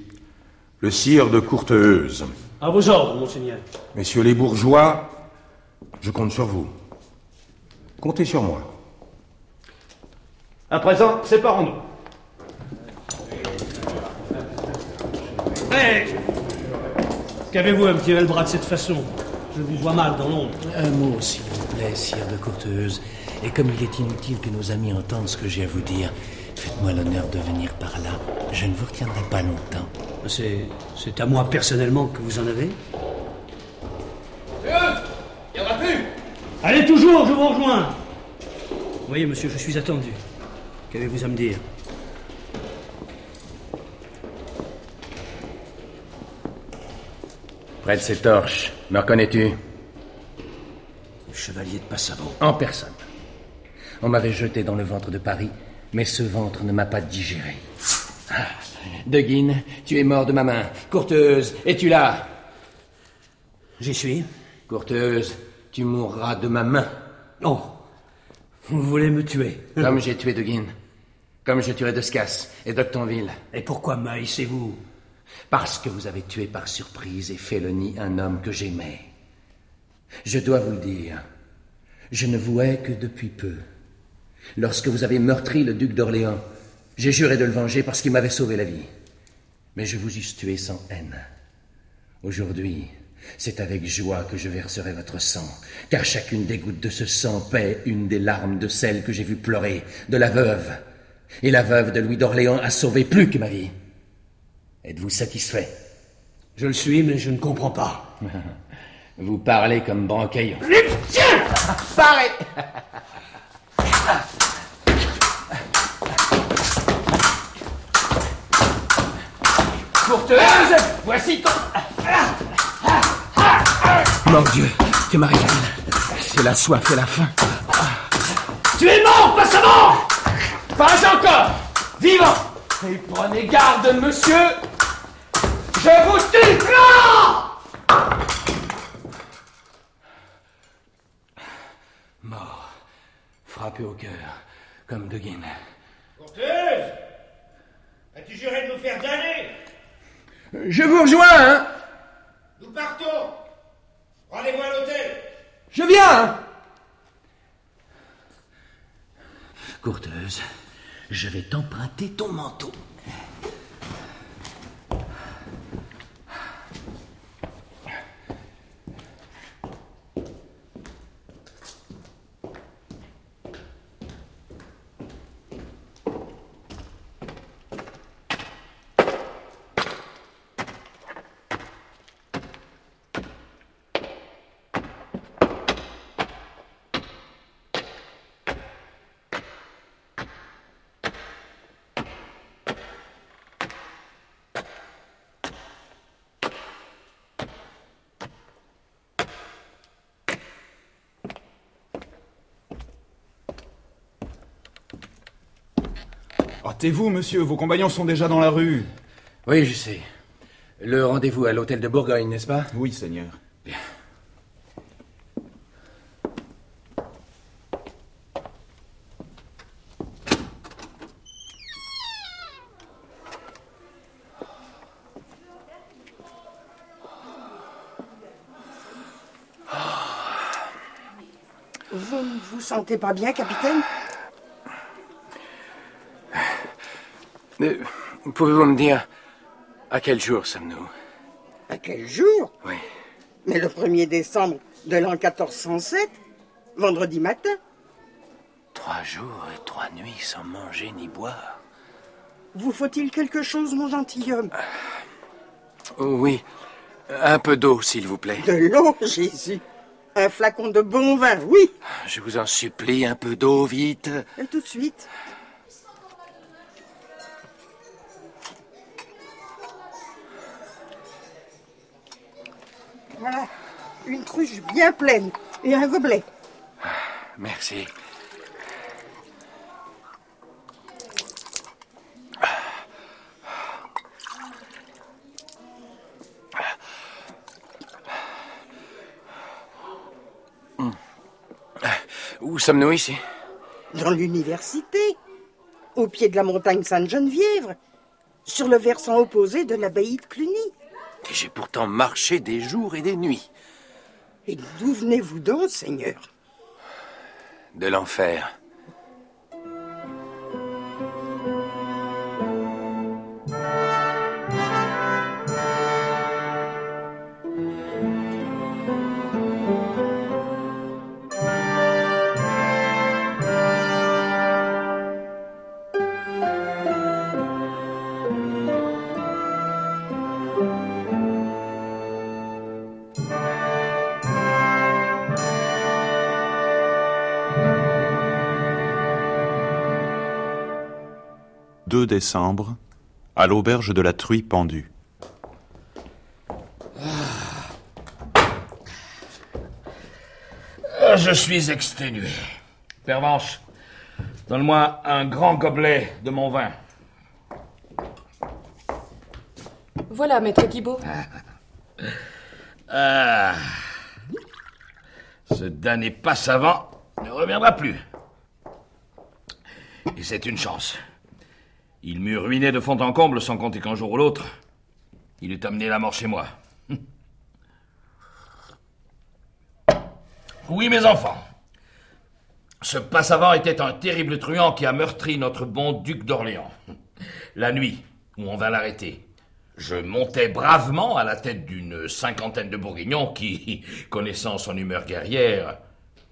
Le 0.81 0.91
sire 0.91 1.31
de 1.31 1.41
Courteheuse. 1.41 2.26
À 2.61 2.69
vos 2.69 2.87
ordres, 2.91 3.14
monseigneur. 3.14 3.57
Messieurs 3.95 4.23
les 4.23 4.35
bourgeois, 4.35 5.09
je 6.03 6.11
compte 6.11 6.31
sur 6.31 6.45
vous. 6.45 6.69
Comptez 8.03 8.26
sur 8.26 8.43
moi. 8.43 8.61
À 10.71 10.79
présent, 10.79 11.25
séparons-nous. 11.25 11.81
Hé 15.73 16.13
Qu'avez-vous 17.55 17.87
à 17.87 17.93
me 17.93 18.01
tirer 18.01 18.21
le 18.21 18.27
bras 18.27 18.43
de 18.43 18.49
cette 18.49 18.65
façon? 18.65 18.97
Je 19.57 19.63
vous 19.63 19.77
vois 19.77 19.93
mal 19.93 20.17
dans 20.17 20.29
l'ombre. 20.29 20.51
Un 20.77 20.91
mot, 20.91 21.21
s'il 21.21 21.43
vous 21.43 21.77
plaît, 21.77 21.95
sire 21.95 22.27
de 22.27 22.37
Courteuse. 22.37 23.01
Et 23.45 23.51
comme 23.51 23.71
il 23.79 23.81
est 23.81 23.97
inutile 24.01 24.41
que 24.41 24.51
nos 24.51 24.73
amis 24.73 24.93
entendent 24.93 25.29
ce 25.29 25.37
que 25.37 25.47
j'ai 25.47 25.63
à 25.63 25.69
vous 25.69 25.81
dire, 25.83 26.13
faites-moi 26.57 26.91
l'honneur 26.91 27.29
de 27.29 27.39
venir 27.39 27.73
par 27.75 27.93
là. 28.03 28.11
Je 28.51 28.67
ne 28.67 28.75
vous 28.75 28.85
retiendrai 28.85 29.21
pas 29.31 29.43
longtemps. 29.43 29.87
C'est, 30.27 30.67
c'est 30.97 31.21
à 31.21 31.27
moi 31.27 31.49
personnellement 31.49 32.07
que 32.07 32.23
vous 32.23 32.41
en 32.41 32.47
avez? 32.49 32.71
Y 34.67 35.61
en 35.61 35.67
a 35.67 35.75
plus 35.75 36.07
Allez 36.65 36.85
toujours, 36.85 37.25
je 37.25 37.33
vous 37.35 37.49
rejoins. 37.51 37.95
Voyez, 39.07 39.27
monsieur, 39.27 39.49
je 39.49 39.59
suis 39.59 39.79
attendu. 39.79 40.11
Qu'avez-vous 40.91 41.25
à 41.25 41.29
me 41.29 41.37
dire? 41.37 41.59
Près 47.85 47.97
de 47.99 48.00
ces 48.00 48.17
torches, 48.17 48.73
me 48.91 48.99
reconnais-tu? 48.99 49.50
Chevalier 51.35 51.79
de 51.81 51.85
Passavant. 51.85 52.33
En 52.41 52.55
personne. 52.55 52.95
On 54.00 54.09
m'avait 54.09 54.33
jeté 54.33 54.62
dans 54.62 54.75
le 54.75 54.85
ventre 54.85 55.11
de 55.11 55.19
Paris, 55.19 55.50
mais 55.93 56.07
ce 56.07 56.23
ventre 56.23 56.64
ne 56.64 56.73
m'a 56.73 56.87
pas 56.87 57.03
digéré. 57.03 57.57
Ah, 58.31 58.47
De 59.07 59.21
Guine, 59.21 59.62
tu 59.85 59.99
es 59.99 60.03
mort 60.05 60.25
de 60.25 60.33
ma 60.33 60.45
main. 60.45 60.62
Courteuse, 60.91 61.57
es-tu 61.67 61.91
là? 61.91 62.26
J'y 63.81 63.93
suis. 63.93 64.25
Courteuse, 64.67 65.37
tu 65.71 65.85
mourras 65.85 66.37
de 66.37 66.49
ma 66.49 66.62
main. 66.62 66.88
Oh, 67.43 67.61
vous 68.71 68.81
voulez 68.81 69.11
me 69.11 69.23
tuer 69.23 69.61
Comme 69.75 70.00
j'ai 70.00 70.17
tué 70.17 70.33
De 70.33 70.41
Guine. 70.41 70.73
Comme 71.45 71.62
je 71.62 71.73
tuerai 71.73 71.93
Descas 71.93 72.49
et 72.64 72.73
d'Octonville. 72.73 73.31
Et 73.53 73.61
pourquoi 73.61 73.97
m'haïssez-vous 73.99 74.75
Parce 75.50 75.79
que 75.79 75.88
vous 75.88 76.07
avez 76.07 76.23
tué 76.23 76.47
par 76.47 76.69
surprise 76.69 77.31
et 77.31 77.61
nid 77.73 77.95
un 77.99 78.19
homme 78.19 78.41
que 78.43 78.53
j'aimais. 78.53 79.00
Je 80.25 80.38
dois 80.38 80.61
vous 80.61 80.73
le 80.73 80.79
dire, 80.79 81.23
je 82.12 82.26
ne 82.26 82.38
vous 82.38 82.61
hais 82.61 82.79
que 82.79 82.93
depuis 82.93 83.29
peu. 83.29 83.57
Lorsque 84.57 84.88
vous 84.88 85.05
avez 85.05 85.19
meurtri 85.19 85.64
le 85.64 85.75
duc 85.75 85.95
d'Orléans, 85.95 86.43
j'ai 86.97 87.12
juré 87.12 87.37
de 87.37 87.45
le 87.45 87.53
venger 87.53 87.83
parce 87.83 88.03
qu'il 88.03 88.12
m'avait 88.12 88.31
sauvé 88.31 88.57
la 88.57 88.64
vie. 88.64 88.87
Mais 89.76 89.87
je 89.87 89.97
vous 89.97 90.17
eusse 90.17 90.37
tué 90.37 90.57
sans 90.57 90.81
haine. 90.91 91.17
Aujourd'hui, 92.23 92.87
c'est 93.38 93.61
avec 93.61 93.85
joie 93.87 94.25
que 94.31 94.37
je 94.37 94.49
verserai 94.49 94.93
votre 94.93 95.21
sang, 95.21 95.49
car 95.91 96.05
chacune 96.05 96.47
des 96.47 96.59
gouttes 96.59 96.81
de 96.81 96.91
ce 96.91 97.07
sang 97.07 97.41
paie 97.41 97.81
une 97.87 98.07
des 98.07 98.19
larmes 98.19 98.59
de 98.59 98.69
celle 98.69 99.03
que 99.03 99.12
j'ai 99.12 99.25
vue 99.25 99.37
pleurer, 99.37 99.83
de 100.09 100.17
la 100.17 100.31
veuve. 100.31 100.71
Et 101.43 101.50
la 101.50 101.62
veuve 101.62 101.93
de 101.93 102.00
Louis 102.00 102.17
d'Orléans 102.17 102.59
a 102.59 102.71
sauvé 102.71 103.05
plus 103.05 103.29
que 103.29 103.38
ma 103.38 103.49
vie. 103.49 103.71
Êtes-vous 104.87 105.09
satisfait 105.09 105.67
Je 106.57 106.67
le 106.67 106.75
suis, 106.75 107.03
mais 107.03 107.17
je 107.17 107.31
ne 107.31 107.38
comprends 107.38 107.71
pas. 107.71 108.19
Vous 109.17 109.38
parlez 109.38 109.81
comme 109.81 110.07
Brancaillon. 110.07 110.59
Tiens 111.09 111.23
Parez 111.97 112.31
Courteuse 120.07 120.38
Voici 121.05 121.41
ton... 121.41 121.50
Mon 124.31 124.43
Dieu, 124.53 124.69
que 125.11 125.17
m'arrive-t-il 125.17 125.95
C'est 126.21 126.43
la 126.43 126.55
soif 126.55 126.91
et 126.91 126.97
la 126.97 127.07
faim. 127.07 127.29
Tu 128.79 128.87
es 128.87 129.03
mort, 129.03 129.35
Passavant 129.35 129.95
Pas 130.76 131.17
encore 131.17 131.50
Vivant 132.00 132.35
Et 132.87 132.97
prenez 132.97 133.47
garde, 133.47 133.97
monsieur 134.03 134.35
Je 135.85 135.91
vous 135.91 136.19
tue 136.33 136.64
Non 136.64 137.45
Mort, 142.23 142.73
frappé 143.45 143.83
au 143.83 143.93
cœur, 143.93 144.11
comme 144.87 145.09
De 145.09 145.19
Guine. 145.19 145.45
Courteuse 146.17 146.91
As-tu 148.17 148.35
juré 148.35 148.67
de 148.67 148.73
nous 148.73 148.79
faire 148.79 148.99
d'aller 149.03 150.71
Je 150.71 150.85
vous 150.85 151.03
rejoins, 151.03 151.26
hein. 151.31 151.67
Nous 152.62 152.71
partons. 152.71 153.35
Rendez-vous 154.31 154.62
à 154.62 154.71
l'hôtel. 154.71 155.21
Je 155.71 155.83
viens 155.83 156.25
hein. 156.25 156.41
Courteuse, 159.83 160.41
je 161.11 161.29
vais 161.29 161.43
t'emprunter 161.43 162.09
ton 162.12 162.33
manteau. 162.33 162.73
Hâtez-vous, 206.85 207.09
monsieur, 207.09 207.41
vos 207.41 207.57
compagnons 207.57 207.88
sont 207.88 208.05
déjà 208.05 208.29
dans 208.29 208.41
la 208.41 208.50
rue. 208.50 208.85
Oui, 209.47 209.64
je 209.64 209.73
sais. 209.73 210.00
Le 210.83 211.07
rendez-vous 211.07 211.47
à 211.47 211.55
l'hôtel 211.55 211.81
de 211.81 211.88
Bourgogne, 211.88 212.29
n'est-ce 212.29 212.47
pas? 212.47 212.67
Oui, 212.75 212.93
Seigneur. 212.93 213.25
Bien. 213.64 213.75
Vous 231.91 232.17
ne 232.17 232.41
vous 232.53 232.61
sentez 232.61 232.99
pas 232.99 233.14
bien, 233.14 233.33
capitaine? 233.33 233.81
Euh, 237.64 237.78
Pouvez-vous 238.35 238.64
me 238.64 238.76
dire 238.76 239.06
à 239.90 240.00
quel 240.00 240.21
jour 240.21 240.47
sommes-nous 240.47 240.88
À 241.68 241.76
quel 241.78 242.06
jour 242.09 242.52
Oui. 242.64 242.75
Mais 243.47 243.59
le 243.59 243.68
1er 243.68 244.06
décembre 244.06 244.59
de 244.87 244.97
l'an 244.97 245.11
1407, 245.12 246.09
vendredi 246.76 247.21
matin. 247.21 247.50
Trois 248.73 249.02
jours 249.02 249.47
et 249.54 249.59
trois 249.64 249.88
nuits 249.94 250.18
sans 250.21 250.42
manger 250.44 250.90
ni 250.92 251.09
boire. 251.09 251.61
Vous 252.54 252.73
faut-il 252.73 253.11
quelque 253.11 253.42
chose, 253.42 253.75
mon 253.75 253.88
gentilhomme? 253.88 254.50
Oh, 255.99 256.04
Oui. 256.18 256.42
Un 257.11 257.38
peu 257.38 257.56
d'eau, 257.59 257.83
s'il 257.83 258.06
vous 258.06 258.16
plaît. 258.16 258.38
De 258.47 258.52
l'eau, 258.52 258.97
Jésus 259.02 259.61
Un 260.16 260.30
flacon 260.30 260.68
de 260.68 260.80
bon 260.80 261.16
vin, 261.16 261.38
oui 261.47 261.71
Je 262.06 262.21
vous 262.23 262.38
en 262.38 262.47
supplie, 262.47 263.04
un 263.04 263.14
peu 263.14 263.37
d'eau, 263.37 263.66
vite. 263.66 264.11
Et 264.38 264.47
tout 264.47 264.61
de 264.61 264.66
suite. 264.66 265.06
Voilà, 273.25 273.49
une 274.07 274.23
cruche 274.23 274.61
bien 274.75 274.93
pleine 274.93 275.31
et 275.62 275.73
un 275.73 275.88
gobelet. 275.88 276.23
Merci. 277.38 277.87
Hmm. 290.76 290.90
Où 292.43 292.59
sommes-nous 292.59 292.93
ici? 292.93 293.16
Dans 293.95 294.11
l'université, 294.11 295.16
au 295.96 296.09
pied 296.09 296.29
de 296.29 296.37
la 296.37 296.42
montagne 296.42 296.83
Sainte-Geneviève, 296.83 297.75
sur 298.44 298.68
le 298.68 298.77
versant 298.77 299.16
opposé 299.16 299.64
de 299.64 299.77
l'abbaye 299.77 300.18
de 300.18 300.27
Cluny. 300.27 300.54
Et 301.35 301.37
J'ai 301.37 301.49
pourtant 301.49 301.88
marché 301.88 302.38
des 302.38 302.61
jours 302.61 302.94
et 302.94 303.03
des 303.03 303.16
nuits. 303.16 303.51
Et 304.47 304.55
d'où 304.55 304.94
venez-vous 304.94 305.40
donc, 305.40 305.68
Seigneur? 305.68 306.31
De 307.75 307.88
l'enfer. 307.88 308.57
«2 342.05 342.07
décembre, 342.07 342.77
à 343.35 343.47
l'auberge 343.47 343.95
de 343.95 344.03
la 344.03 344.12
Truie 344.12 344.43
pendue. 344.43 344.90
Ah, 351.01 351.17
Je 351.17 351.33
suis 351.33 351.71
exténué. 351.71 352.29
Pervenche, 353.07 353.61
donne-moi 354.49 355.01
un 355.05 355.25
grand 355.25 355.55
gobelet 355.55 356.12
de 356.23 356.31
mon 356.31 356.51
vin. 356.51 356.73
Voilà, 360.11 360.40
maître 360.40 360.67
Guibaud. 360.67 361.01
Ah. 362.88 363.55
Ce 365.51 365.64
damné 365.64 366.11
passe-avant 366.11 366.90
ne 367.23 367.31
reviendra 367.31 367.73
plus. 367.73 367.99
Et 370.19 370.23
c'est 370.23 370.45
une 370.45 370.59
chance. 370.59 370.99
Il 372.07 372.21
m'eût 372.21 372.37
ruiné 372.37 372.71
de 372.71 372.81
fond 372.81 373.01
en 373.01 373.14
comble 373.14 373.40
sans 373.40 373.57
compter 373.57 373.81
qu'un 373.81 373.95
jour 373.95 374.12
ou 374.12 374.19
l'autre, 374.19 374.45
il 375.40 375.53
eût 375.53 375.61
amené 375.64 375.88
la 375.88 375.99
mort 375.99 376.12
chez 376.12 376.27
moi. 376.27 376.47
Oui, 380.69 380.88
mes 380.88 381.05
enfants. 381.05 381.37
Ce 382.81 382.97
passe-avant 382.97 383.53
était 383.53 383.83
un 383.83 383.93
terrible 383.93 384.38
truand 384.38 384.73
qui 384.73 384.87
a 384.87 384.93
meurtri 384.93 385.37
notre 385.37 385.67
bon 385.67 385.93
duc 385.93 386.25
d'Orléans. 386.25 386.71
La 387.57 387.71
nuit 387.71 388.03
où 388.38 388.49
on 388.49 388.57
vint 388.57 388.71
l'arrêter, 388.71 389.27
je 389.77 389.97
montais 389.97 390.49
bravement 390.49 391.19
à 391.19 391.25
la 391.25 391.37
tête 391.37 391.67
d'une 391.67 392.09
cinquantaine 392.09 392.71
de 392.71 392.79
bourguignons 392.79 393.33
qui, 393.35 393.85
connaissant 394.11 394.57
son 394.57 394.77
humeur 394.77 395.05
guerrière, 395.05 395.79